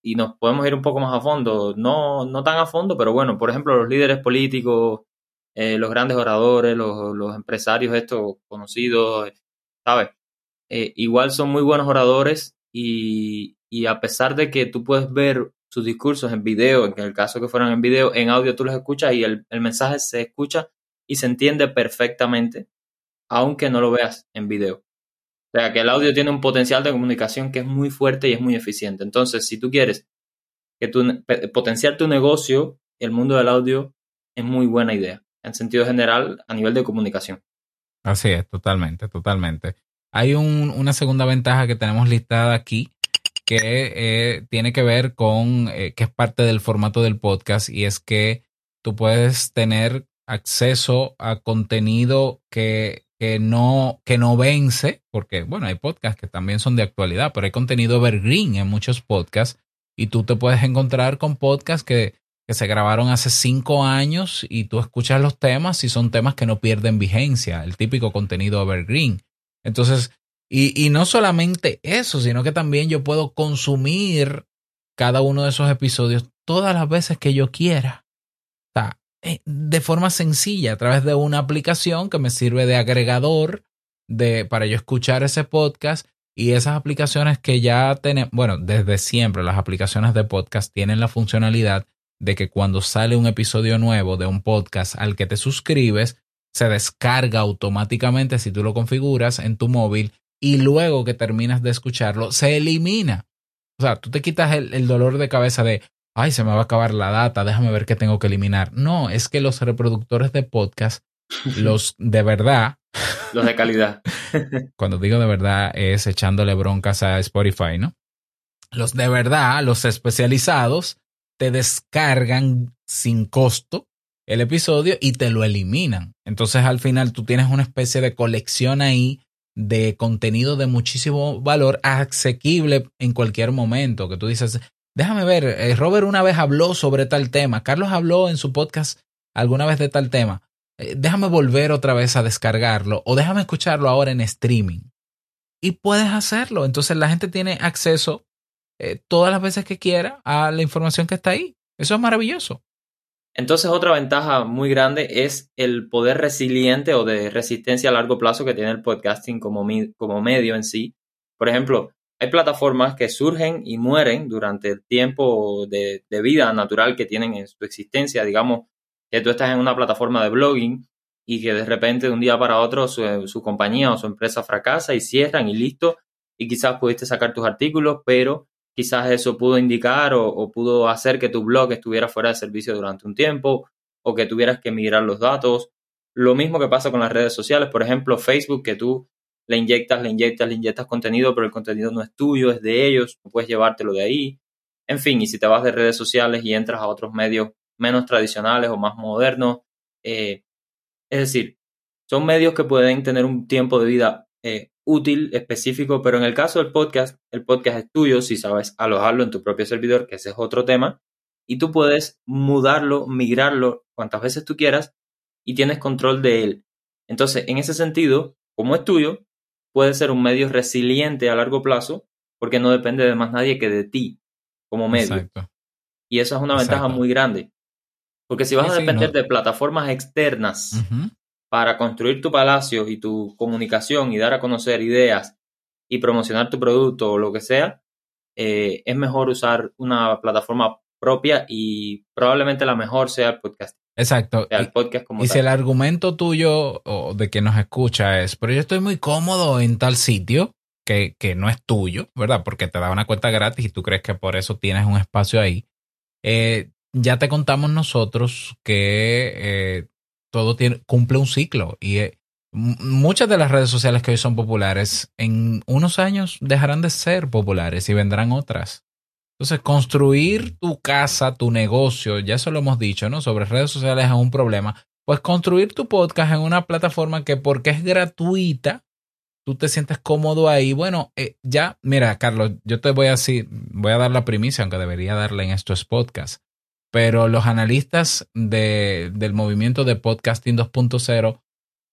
y 0.00 0.14
nos 0.14 0.36
podemos 0.38 0.64
ir 0.64 0.74
un 0.74 0.82
poco 0.82 1.00
más 1.00 1.12
a 1.12 1.20
fondo, 1.20 1.74
no, 1.76 2.24
no 2.24 2.44
tan 2.44 2.58
a 2.58 2.66
fondo, 2.66 2.96
pero 2.96 3.12
bueno, 3.12 3.36
por 3.36 3.50
ejemplo, 3.50 3.76
los 3.76 3.88
líderes 3.88 4.18
políticos, 4.18 5.00
eh, 5.56 5.76
los 5.76 5.90
grandes 5.90 6.16
oradores, 6.16 6.76
los, 6.76 7.34
empresarios 7.34 7.92
estos 7.96 8.36
conocidos, 8.46 9.32
¿sabes? 9.84 10.10
Eh, 10.70 10.92
igual 10.94 11.32
son 11.32 11.48
muy 11.48 11.62
buenos 11.62 11.88
oradores 11.88 12.54
y, 12.72 13.56
y 13.68 13.86
a 13.86 14.00
pesar 14.00 14.36
de 14.36 14.50
que 14.52 14.66
tú 14.66 14.84
puedes 14.84 15.12
ver 15.12 15.50
sus 15.76 15.84
discursos 15.84 16.32
en 16.32 16.42
video, 16.42 16.86
en 16.86 16.98
el 16.98 17.12
caso 17.12 17.38
que 17.38 17.48
fueran 17.48 17.70
en 17.70 17.82
video, 17.82 18.14
en 18.14 18.30
audio 18.30 18.56
tú 18.56 18.64
los 18.64 18.74
escuchas 18.74 19.12
y 19.12 19.24
el, 19.24 19.44
mensaje 19.50 19.98
se 19.98 20.22
escucha 20.22 20.70
y 21.06 21.16
se 21.16 21.26
entiende 21.26 21.68
perfectamente, 21.68 22.70
aunque 23.28 23.68
no 23.68 23.82
lo 23.82 23.90
veas 23.90 24.26
en 24.32 24.48
video. 24.48 24.76
O 24.76 25.58
sea 25.58 25.74
que 25.74 25.80
el 25.80 25.90
audio 25.90 26.14
tiene 26.14 26.30
un 26.30 26.40
potencial 26.40 26.82
de 26.82 26.92
comunicación 26.92 27.52
que 27.52 27.58
es 27.58 27.66
muy 27.66 27.90
fuerte 27.90 28.26
y 28.26 28.32
es 28.32 28.40
muy 28.40 28.54
eficiente. 28.54 29.04
Entonces, 29.04 29.46
si 29.46 29.60
tú 29.60 29.70
quieres 29.70 30.08
que 30.80 30.88
tu, 30.88 31.22
potenciar 31.52 31.98
tu 31.98 32.08
negocio, 32.08 32.80
el 32.98 33.10
mundo 33.10 33.36
del 33.36 33.48
audio 33.48 33.94
es 34.34 34.46
muy 34.46 34.64
buena 34.64 34.94
idea, 34.94 35.24
en 35.42 35.52
sentido 35.52 35.84
general, 35.84 36.42
a 36.48 36.54
nivel 36.54 36.72
de 36.72 36.84
comunicación. 36.84 37.44
Así 38.02 38.30
es, 38.30 38.48
totalmente, 38.48 39.10
totalmente. 39.10 39.74
Hay 40.10 40.34
una 40.34 40.94
segunda 40.94 41.26
ventaja 41.26 41.66
que 41.66 41.76
tenemos 41.76 42.08
listada 42.08 42.54
aquí, 42.54 42.88
que 43.46 43.92
eh, 43.94 44.46
tiene 44.50 44.72
que 44.72 44.82
ver 44.82 45.14
con, 45.14 45.68
eh, 45.72 45.94
que 45.94 46.04
es 46.04 46.10
parte 46.10 46.42
del 46.42 46.60
formato 46.60 47.02
del 47.02 47.18
podcast 47.18 47.68
y 47.68 47.84
es 47.84 48.00
que 48.00 48.42
tú 48.82 48.96
puedes 48.96 49.52
tener 49.52 50.06
acceso 50.26 51.14
a 51.18 51.36
contenido 51.36 52.42
que, 52.50 53.06
que, 53.20 53.38
no, 53.38 54.02
que 54.04 54.18
no 54.18 54.36
vence, 54.36 55.02
porque 55.12 55.44
bueno, 55.44 55.66
hay 55.66 55.76
podcasts 55.76 56.20
que 56.20 56.26
también 56.26 56.58
son 56.58 56.74
de 56.74 56.82
actualidad, 56.82 57.32
pero 57.32 57.44
hay 57.44 57.52
contenido 57.52 57.96
evergreen 57.96 58.56
en 58.56 58.66
muchos 58.66 59.00
podcasts 59.00 59.60
y 59.96 60.08
tú 60.08 60.24
te 60.24 60.34
puedes 60.34 60.62
encontrar 60.64 61.16
con 61.16 61.36
podcasts 61.36 61.84
que, 61.84 62.14
que 62.48 62.54
se 62.54 62.66
grabaron 62.66 63.08
hace 63.08 63.30
cinco 63.30 63.84
años 63.84 64.44
y 64.48 64.64
tú 64.64 64.80
escuchas 64.80 65.20
los 65.20 65.38
temas 65.38 65.84
y 65.84 65.88
son 65.88 66.10
temas 66.10 66.34
que 66.34 66.46
no 66.46 66.58
pierden 66.58 66.98
vigencia, 66.98 67.62
el 67.62 67.76
típico 67.76 68.10
contenido 68.12 68.60
evergreen. 68.60 69.22
Entonces, 69.64 70.10
y, 70.48 70.90
no 70.90 71.06
solamente 71.06 71.80
eso, 71.82 72.20
sino 72.20 72.44
que 72.44 72.52
también 72.52 72.88
yo 72.88 73.02
puedo 73.02 73.34
consumir 73.34 74.46
cada 74.96 75.20
uno 75.20 75.42
de 75.42 75.48
esos 75.48 75.70
episodios 75.70 76.30
todas 76.44 76.74
las 76.74 76.88
veces 76.88 77.18
que 77.18 77.34
yo 77.34 77.50
quiera. 77.50 78.06
O 78.74 78.80
sea, 78.80 78.98
eh, 79.22 79.40
de 79.44 79.80
forma 79.80 80.10
sencilla, 80.10 80.74
a 80.74 80.76
través 80.76 81.04
de 81.04 81.14
una 81.14 81.38
aplicación 81.38 82.08
que 82.08 82.20
me 82.20 82.30
sirve 82.30 82.64
de 82.64 82.76
agregador 82.76 83.64
de, 84.08 84.44
para 84.44 84.66
yo 84.66 84.76
escuchar 84.76 85.24
ese 85.24 85.44
podcast. 85.44 86.06
Y 86.38 86.52
esas 86.52 86.76
aplicaciones 86.76 87.38
que 87.38 87.60
ya 87.60 87.94
tenemos, 87.96 88.30
bueno, 88.30 88.58
desde 88.58 88.98
siempre 88.98 89.42
las 89.42 89.56
aplicaciones 89.56 90.12
de 90.14 90.24
podcast 90.24 90.72
tienen 90.72 91.00
la 91.00 91.08
funcionalidad 91.08 91.86
de 92.20 92.34
que 92.34 92.50
cuando 92.50 92.82
sale 92.82 93.16
un 93.16 93.26
episodio 93.26 93.78
nuevo 93.78 94.16
de 94.16 94.26
un 94.26 94.42
podcast 94.42 94.96
al 94.96 95.16
que 95.16 95.26
te 95.26 95.36
suscribes, 95.36 96.18
se 96.54 96.68
descarga 96.68 97.40
automáticamente 97.40 98.38
si 98.38 98.52
tú 98.52 98.62
lo 98.62 98.74
configuras 98.74 99.38
en 99.38 99.56
tu 99.56 99.68
móvil 99.68 100.12
y 100.40 100.58
luego 100.58 101.04
que 101.04 101.14
terminas 101.14 101.62
de 101.62 101.70
escucharlo, 101.70 102.32
se 102.32 102.56
elimina. 102.56 103.26
O 103.78 103.82
sea, 103.82 103.96
tú 103.96 104.10
te 104.10 104.22
quitas 104.22 104.54
el, 104.54 104.74
el 104.74 104.86
dolor 104.86 105.18
de 105.18 105.28
cabeza 105.28 105.62
de, 105.62 105.82
ay, 106.16 106.30
se 106.30 106.44
me 106.44 106.50
va 106.50 106.60
a 106.60 106.62
acabar 106.62 106.94
la 106.94 107.10
data, 107.10 107.44
déjame 107.44 107.70
ver 107.70 107.84
qué 107.86 107.94
tengo 107.94 108.18
que 108.18 108.26
eliminar. 108.26 108.72
No, 108.72 109.10
es 109.10 109.28
que 109.28 109.40
los 109.40 109.60
reproductores 109.60 110.32
de 110.32 110.42
podcast, 110.42 111.04
los 111.56 111.94
de 111.98 112.22
verdad, 112.22 112.76
Los 113.32 113.44
de 113.44 113.54
calidad. 113.54 114.02
cuando 114.76 114.98
digo 114.98 115.18
de 115.18 115.26
verdad 115.26 115.70
es 115.74 116.06
echándole 116.06 116.54
broncas 116.54 117.02
a 117.02 117.18
Spotify, 117.18 117.78
¿no? 117.78 117.92
Los 118.72 118.94
de 118.94 119.08
verdad, 119.08 119.62
los 119.62 119.84
especializados, 119.84 120.98
te 121.38 121.50
descargan 121.50 122.74
sin 122.86 123.26
costo 123.26 123.86
el 124.26 124.40
episodio 124.40 124.96
y 125.00 125.12
te 125.12 125.30
lo 125.30 125.44
eliminan. 125.44 126.14
Entonces 126.24 126.64
al 126.64 126.80
final 126.80 127.12
tú 127.12 127.24
tienes 127.24 127.48
una 127.48 127.62
especie 127.62 128.00
de 128.00 128.14
colección 128.14 128.80
ahí 128.80 129.20
de 129.56 129.96
contenido 129.96 130.56
de 130.56 130.66
muchísimo 130.66 131.40
valor 131.40 131.80
asequible 131.82 132.90
en 132.98 133.12
cualquier 133.12 133.52
momento, 133.52 134.08
que 134.08 134.16
tú 134.16 134.26
dices, 134.26 134.60
déjame 134.94 135.24
ver, 135.24 135.44
eh, 135.44 135.74
Robert 135.74 136.06
una 136.06 136.22
vez 136.22 136.36
habló 136.36 136.74
sobre 136.74 137.06
tal 137.06 137.30
tema, 137.30 137.64
Carlos 137.64 137.90
habló 137.90 138.28
en 138.28 138.36
su 138.36 138.52
podcast 138.52 139.00
alguna 139.34 139.66
vez 139.66 139.78
de 139.78 139.88
tal 139.88 140.10
tema, 140.10 140.42
eh, 140.78 140.94
déjame 140.96 141.28
volver 141.28 141.72
otra 141.72 141.94
vez 141.94 142.16
a 142.16 142.22
descargarlo 142.22 143.02
o 143.06 143.16
déjame 143.16 143.40
escucharlo 143.40 143.88
ahora 143.88 144.10
en 144.10 144.20
streaming. 144.20 144.90
Y 145.62 145.72
puedes 145.72 146.08
hacerlo. 146.08 146.64
Entonces 146.64 146.96
la 146.96 147.08
gente 147.08 147.28
tiene 147.28 147.58
acceso 147.60 148.26
eh, 148.78 149.00
todas 149.08 149.32
las 149.32 149.40
veces 149.40 149.64
que 149.64 149.78
quiera 149.78 150.20
a 150.24 150.50
la 150.50 150.62
información 150.62 151.06
que 151.06 151.14
está 151.14 151.30
ahí. 151.30 151.56
Eso 151.78 151.94
es 151.94 152.00
maravilloso. 152.00 152.62
Entonces 153.38 153.70
otra 153.70 153.92
ventaja 153.92 154.44
muy 154.44 154.70
grande 154.70 155.08
es 155.10 155.52
el 155.56 155.90
poder 155.90 156.16
resiliente 156.16 156.94
o 156.94 157.04
de 157.04 157.28
resistencia 157.28 157.90
a 157.90 157.92
largo 157.92 158.16
plazo 158.16 158.46
que 158.46 158.54
tiene 158.54 158.70
el 158.70 158.80
podcasting 158.82 159.40
como, 159.40 159.68
como 159.98 160.22
medio 160.22 160.54
en 160.54 160.64
sí. 160.64 160.94
Por 161.36 161.50
ejemplo, 161.50 161.90
hay 162.18 162.30
plataformas 162.30 162.94
que 162.94 163.10
surgen 163.10 163.60
y 163.62 163.76
mueren 163.76 164.30
durante 164.30 164.70
el 164.70 164.82
tiempo 164.86 165.66
de, 165.66 166.02
vida 166.22 166.50
natural 166.54 166.96
que 166.96 167.04
tienen 167.04 167.34
en 167.34 167.46
su 167.46 167.62
existencia. 167.62 168.24
Digamos 168.24 168.68
que 169.10 169.20
tú 169.20 169.28
estás 169.28 169.52
en 169.52 169.58
una 169.58 169.76
plataforma 169.76 170.22
de 170.22 170.30
blogging 170.30 170.88
y 171.26 171.42
que 171.42 171.52
de 171.52 171.66
repente 171.66 172.06
de 172.06 172.14
un 172.14 172.20
día 172.20 172.38
para 172.38 172.58
otro 172.60 172.88
su, 172.88 173.28
su 173.28 173.42
compañía 173.42 173.92
o 173.92 173.98
su 173.98 174.06
empresa 174.06 174.42
fracasa 174.44 174.94
y 174.94 175.00
cierran 175.02 175.46
y 175.50 175.54
listo. 175.54 175.98
Y 176.38 176.48
quizás 176.48 176.78
pudiste 176.80 177.04
sacar 177.04 177.34
tus 177.34 177.44
artículos, 177.44 177.98
pero 178.06 178.48
quizás 178.76 179.10
eso 179.10 179.38
pudo 179.38 179.58
indicar 179.58 180.12
o, 180.14 180.50
pudo 180.52 180.88
hacer 180.88 181.18
que 181.18 181.30
tu 181.30 181.42
blog 181.42 181.72
estuviera 181.72 182.08
fuera 182.08 182.28
de 182.28 182.34
servicio 182.34 182.74
durante 182.74 183.06
un 183.06 183.14
tiempo 183.14 183.68
o 184.02 184.14
que 184.14 184.26
tuvieras 184.26 184.60
que 184.60 184.70
migrar 184.70 185.02
los 185.02 185.18
datos. 185.18 185.70
Lo 186.14 186.34
mismo 186.34 186.60
que 186.60 186.68
pasa 186.68 186.90
con 186.90 187.00
las 187.00 187.10
redes 187.10 187.32
sociales, 187.32 187.70
por 187.70 187.82
ejemplo, 187.82 188.18
Facebook, 188.18 188.62
que 188.62 188.76
tú 188.76 189.08
le 189.48 189.56
inyectas, 189.56 190.02
le 190.02 190.10
inyectas, 190.10 190.48
le 190.48 190.54
inyectas 190.54 190.86
contenido, 190.86 191.34
pero 191.34 191.46
el 191.46 191.52
contenido 191.52 191.90
no 191.90 192.02
es 192.02 192.14
tuyo, 192.14 192.50
es 192.50 192.60
de 192.60 192.86
ellos, 192.86 193.18
no 193.24 193.30
puedes 193.30 193.48
llevártelo 193.48 193.92
de 193.92 194.02
ahí. 194.02 194.40
En 194.86 194.98
fin, 194.98 195.20
y 195.22 195.26
si 195.26 195.38
te 195.38 195.46
vas 195.46 195.62
de 195.64 195.72
redes 195.72 195.96
sociales 195.96 196.44
y 196.44 196.54
entras 196.54 196.80
a 196.80 196.88
otros 196.88 197.12
medios 197.12 197.50
menos 197.78 198.04
tradicionales 198.06 198.70
o 198.70 198.76
más 198.76 198.94
modernos, 198.96 199.60
eh, 200.02 200.44
es 201.10 201.20
decir, 201.20 201.58
son 202.08 202.26
medios 202.26 202.54
que 202.54 202.64
pueden 202.64 203.02
tener 203.02 203.24
un 203.24 203.46
tiempo 203.48 203.80
de 203.80 203.86
vida 203.86 204.28
eh, 204.42 204.70
útil, 204.86 205.30
específico, 205.32 206.00
pero 206.00 206.16
en 206.16 206.22
el 206.22 206.32
caso 206.32 206.62
del 206.62 206.72
podcast, 206.72 207.18
el 207.32 207.44
podcast 207.44 207.78
es 207.78 207.90
tuyo 207.92 208.22
si 208.22 208.36
sabes 208.36 208.74
alojarlo 208.78 209.24
en 209.24 209.30
tu 209.30 209.42
propio 209.42 209.66
servidor, 209.66 210.06
que 210.06 210.14
ese 210.14 210.30
es 210.30 210.36
otro 210.38 210.64
tema, 210.64 211.02
y 211.46 211.58
tú 211.58 211.72
puedes 211.72 212.20
mudarlo, 212.24 213.06
migrarlo 213.06 213.84
cuantas 213.94 214.22
veces 214.22 214.44
tú 214.44 214.56
quieras 214.56 214.94
y 215.44 215.54
tienes 215.54 215.78
control 215.78 216.22
de 216.22 216.44
él. 216.44 216.64
Entonces, 217.08 217.44
en 217.48 217.58
ese 217.58 217.74
sentido, 217.74 218.36
como 218.56 218.74
es 218.74 218.84
tuyo, 218.84 219.26
puede 219.72 219.92
ser 219.92 220.10
un 220.10 220.22
medio 220.22 220.48
resiliente 220.48 221.30
a 221.30 221.34
largo 221.34 221.62
plazo 221.62 222.08
porque 222.40 222.60
no 222.60 222.70
depende 222.70 223.04
de 223.04 223.14
más 223.14 223.32
nadie 223.32 223.58
que 223.58 223.68
de 223.68 223.84
ti 223.84 224.20
como 224.70 224.88
medio. 224.88 225.14
Exacto. 225.14 225.50
Y 226.08 226.20
eso 226.20 226.36
es 226.36 226.42
una 226.42 226.56
ventaja 226.56 226.88
muy 226.88 227.08
grande. 227.08 227.52
Porque 228.28 228.44
si 228.44 228.56
vas 228.56 228.66
sí, 228.66 228.72
a 228.72 228.80
depender 228.80 229.08
sí, 229.08 229.14
no. 229.14 229.22
de 229.22 229.28
plataformas 229.28 229.90
externas 229.90 230.72
uh 230.74 230.94
-huh 230.94 231.15
para 231.48 231.76
construir 231.76 232.20
tu 232.20 232.30
palacio 232.30 232.88
y 232.88 232.98
tu 232.98 233.34
comunicación 233.36 234.12
y 234.12 234.18
dar 234.18 234.34
a 234.34 234.40
conocer 234.40 234.82
ideas 234.82 235.36
y 235.88 235.98
promocionar 235.98 236.50
tu 236.50 236.58
producto 236.58 237.12
o 237.12 237.18
lo 237.18 237.32
que 237.32 237.40
sea, 237.40 237.82
eh, 238.36 238.82
es 238.84 238.96
mejor 238.96 239.28
usar 239.28 239.72
una 239.76 240.20
plataforma 240.20 240.80
propia 241.00 241.46
y 241.48 242.04
probablemente 242.14 242.66
la 242.66 242.74
mejor 242.74 243.10
sea 243.10 243.30
el 243.30 243.40
podcast. 243.40 243.78
Exacto. 243.96 244.46
Sea 244.48 244.58
el 244.58 244.72
podcast 244.72 245.06
como 245.06 245.24
y 245.24 245.28
tal. 245.28 245.32
si 245.32 245.38
el 245.38 245.48
argumento 245.48 246.16
tuyo 246.16 246.82
o 246.84 247.14
de 247.14 247.30
que 247.30 247.40
nos 247.40 247.56
escucha 247.56 248.20
es, 248.20 248.36
pero 248.36 248.52
yo 248.52 248.60
estoy 248.60 248.80
muy 248.80 248.98
cómodo 248.98 249.60
en 249.60 249.78
tal 249.78 249.96
sitio 249.96 250.52
que, 250.86 251.16
que 251.18 251.34
no 251.34 251.48
es 251.48 251.62
tuyo, 251.64 252.08
¿verdad? 252.14 252.42
Porque 252.44 252.68
te 252.68 252.78
da 252.78 252.90
una 252.90 253.06
cuenta 253.06 253.30
gratis 253.30 253.66
y 253.66 253.70
tú 253.70 253.82
crees 253.82 254.02
que 254.02 254.14
por 254.14 254.36
eso 254.36 254.58
tienes 254.58 254.86
un 254.86 254.96
espacio 254.96 255.40
ahí. 255.40 255.66
Eh, 256.22 256.70
ya 256.92 257.18
te 257.18 257.28
contamos 257.28 257.70
nosotros 257.70 258.56
que 258.64 259.32
eh, 259.36 259.86
todo 260.32 260.56
tiene, 260.56 260.80
cumple 260.86 261.18
un 261.18 261.26
ciclo 261.26 261.76
y 261.80 261.98
eh, 261.98 262.18
muchas 262.52 263.28
de 263.28 263.36
las 263.36 263.50
redes 263.50 263.70
sociales 263.70 264.02
que 264.02 264.12
hoy 264.12 264.16
son 264.16 264.34
populares 264.34 265.12
en 265.18 265.62
unos 265.66 265.98
años 265.98 266.38
dejarán 266.40 266.80
de 266.80 266.90
ser 266.90 267.28
populares 267.28 267.88
y 267.88 267.94
vendrán 267.94 268.32
otras. 268.32 268.84
Entonces, 269.38 269.60
construir 269.60 270.56
tu 270.58 270.80
casa, 270.80 271.34
tu 271.34 271.50
negocio, 271.50 272.18
ya 272.20 272.36
eso 272.36 272.50
lo 272.50 272.60
hemos 272.60 272.78
dicho, 272.78 273.10
¿no? 273.10 273.20
Sobre 273.20 273.44
redes 273.44 273.70
sociales 273.70 274.06
es 274.06 274.12
un 274.12 274.30
problema. 274.30 274.82
Pues 275.04 275.20
construir 275.20 275.74
tu 275.74 275.86
podcast 275.86 276.32
en 276.32 276.40
una 276.40 276.62
plataforma 276.62 277.22
que 277.22 277.36
porque 277.36 277.70
es 277.70 277.84
gratuita, 277.84 278.84
tú 279.44 279.54
te 279.54 279.68
sientes 279.68 279.98
cómodo 279.98 280.48
ahí. 280.48 280.72
Bueno, 280.72 281.12
eh, 281.16 281.36
ya, 281.42 281.78
mira, 281.82 282.16
Carlos, 282.16 282.52
yo 282.64 282.80
te 282.80 282.90
voy 282.92 283.08
a 283.08 283.10
decir, 283.10 283.46
voy 283.50 283.92
a 283.92 283.98
dar 283.98 284.10
la 284.10 284.24
primicia, 284.24 284.62
aunque 284.62 284.78
debería 284.78 285.14
darle 285.14 285.44
en 285.44 285.50
estos 285.50 285.84
podcasts 285.84 286.45
pero 286.96 287.28
los 287.28 287.44
analistas 287.44 288.26
de, 288.32 289.12
del 289.12 289.34
movimiento 289.34 289.84
de 289.84 289.96
podcasting 289.96 290.56
2.0 290.56 291.42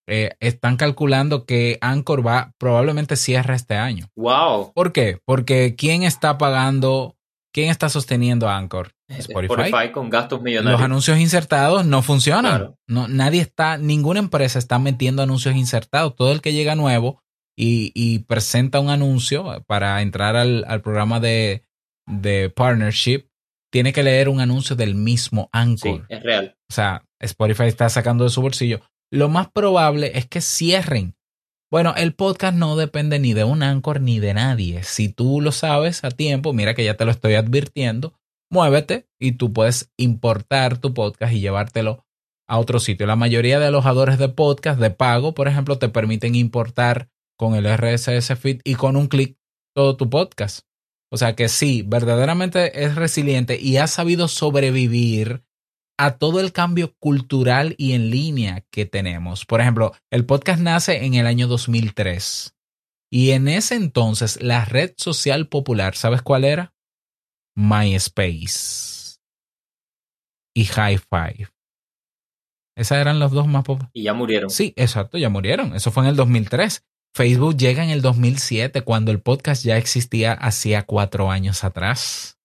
eh, 0.07 0.29
están 0.39 0.77
calculando 0.77 1.45
que 1.45 1.77
Anchor 1.81 2.25
va 2.25 2.53
probablemente 2.57 3.17
cierre 3.17 3.53
este 3.53 3.75
año. 3.75 4.07
Wow. 4.15 4.71
¿Por 4.73 4.93
qué? 4.93 5.19
Porque 5.25 5.75
¿quién 5.75 6.03
está 6.03 6.37
pagando, 6.37 7.17
quién 7.53 7.69
está 7.69 7.89
sosteniendo 7.89 8.47
Anchor? 8.47 8.93
Spotify. 9.09 9.63
Spotify 9.63 9.91
con 9.91 10.09
gastos 10.09 10.41
millonarios. 10.41 10.79
Los 10.79 10.85
anuncios 10.85 11.19
insertados 11.19 11.85
no 11.85 12.01
funcionan. 12.01 12.59
Claro. 12.59 12.77
No, 12.87 13.09
nadie 13.09 13.41
está, 13.41 13.77
ninguna 13.77 14.19
empresa 14.19 14.57
está 14.57 14.79
metiendo 14.79 15.21
anuncios 15.21 15.53
insertados. 15.57 16.15
Todo 16.15 16.31
el 16.31 16.39
que 16.39 16.53
llega 16.53 16.75
nuevo 16.75 17.21
y, 17.57 17.91
y 17.93 18.19
presenta 18.19 18.79
un 18.79 18.89
anuncio 18.89 19.65
para 19.67 20.01
entrar 20.01 20.37
al, 20.37 20.63
al 20.65 20.81
programa 20.81 21.19
de, 21.19 21.65
de 22.07 22.49
partnership 22.49 23.32
tiene 23.73 23.91
que 23.91 24.03
leer 24.03 24.29
un 24.29 24.39
anuncio 24.39 24.75
del 24.75 24.93
mismo 24.93 25.49
Anchor. 25.51 26.01
Sí, 26.01 26.05
es 26.09 26.21
real. 26.21 26.55
O 26.69 26.73
sea, 26.73 27.07
Spotify 27.19 27.63
está 27.63 27.89
sacando 27.89 28.23
de 28.23 28.29
su 28.29 28.39
bolsillo. 28.39 28.81
Lo 29.11 29.29
más 29.29 29.49
probable 29.51 30.11
es 30.13 30.27
que 30.27 30.41
cierren. 30.41 31.15
Bueno, 31.71 31.95
el 31.97 32.13
podcast 32.13 32.55
no 32.55 32.75
depende 32.75 33.17
ni 33.17 33.33
de 33.33 33.45
un 33.45 33.63
Anchor 33.63 33.99
ni 33.99 34.19
de 34.19 34.35
nadie. 34.35 34.83
Si 34.83 35.09
tú 35.09 35.41
lo 35.41 35.51
sabes 35.51 36.03
a 36.03 36.11
tiempo, 36.11 36.53
mira 36.53 36.75
que 36.75 36.83
ya 36.83 36.97
te 36.97 37.03
lo 37.03 37.09
estoy 37.09 37.33
advirtiendo, 37.33 38.13
muévete 38.51 39.07
y 39.19 39.31
tú 39.31 39.51
puedes 39.53 39.91
importar 39.97 40.77
tu 40.77 40.93
podcast 40.93 41.33
y 41.33 41.39
llevártelo 41.39 42.05
a 42.47 42.59
otro 42.59 42.79
sitio. 42.79 43.07
La 43.07 43.15
mayoría 43.15 43.57
de 43.57 43.65
alojadores 43.65 44.19
de 44.19 44.29
podcast 44.29 44.79
de 44.79 44.91
pago, 44.91 45.33
por 45.33 45.47
ejemplo, 45.47 45.79
te 45.79 45.89
permiten 45.89 46.35
importar 46.35 47.09
con 47.39 47.55
el 47.55 47.65
RSS 47.65 48.37
feed 48.37 48.61
y 48.63 48.75
con 48.75 48.97
un 48.97 49.07
clic 49.07 49.35
todo 49.75 49.97
tu 49.97 50.11
podcast. 50.11 50.63
O 51.13 51.17
sea 51.17 51.35
que 51.35 51.47
sí, 51.47 51.83
verdaderamente 51.85 52.85
es 52.85 52.95
resiliente 52.95 53.59
y 53.61 53.77
ha 53.77 53.85
sabido 53.85 54.27
sobrevivir 54.27 55.43
a 55.95 56.17
todo 56.17 56.39
el 56.39 56.51
cambio 56.51 56.95
cultural 56.97 57.75
y 57.77 57.93
en 57.93 58.09
línea 58.09 58.65
que 58.71 58.87
tenemos. 58.87 59.45
Por 59.45 59.61
ejemplo, 59.61 59.93
el 60.09 60.25
podcast 60.25 60.59
nace 60.59 61.05
en 61.05 61.13
el 61.13 61.27
año 61.27 61.47
2003 61.47 62.55
y 63.11 63.29
en 63.29 63.47
ese 63.47 63.75
entonces 63.75 64.41
la 64.41 64.65
red 64.65 64.93
social 64.97 65.47
popular, 65.47 65.95
¿sabes 65.95 66.23
cuál 66.23 66.45
era? 66.45 66.73
MySpace 67.55 69.19
y 70.55 70.65
High 70.65 70.97
Five. 70.97 71.49
Esas 72.75 72.97
eran 72.97 73.19
los 73.19 73.31
dos 73.31 73.45
más 73.45 73.63
populares. 73.63 73.91
Y 73.93 74.01
ya 74.01 74.15
murieron. 74.15 74.49
Sí, 74.49 74.73
exacto, 74.77 75.19
ya 75.19 75.29
murieron. 75.29 75.75
Eso 75.75 75.91
fue 75.91 76.05
en 76.05 76.09
el 76.09 76.15
2003. 76.15 76.83
Facebook 77.15 77.55
llega 77.57 77.83
en 77.83 77.91
el 77.91 78.01
2007 78.01 78.81
cuando 78.81 79.11
el 79.11 79.21
podcast 79.21 79.63
ya 79.63 79.77
existía 79.77 80.33
hacía 80.33 80.83
cuatro 80.83 81.29
años 81.29 81.63
atrás. 81.63 82.39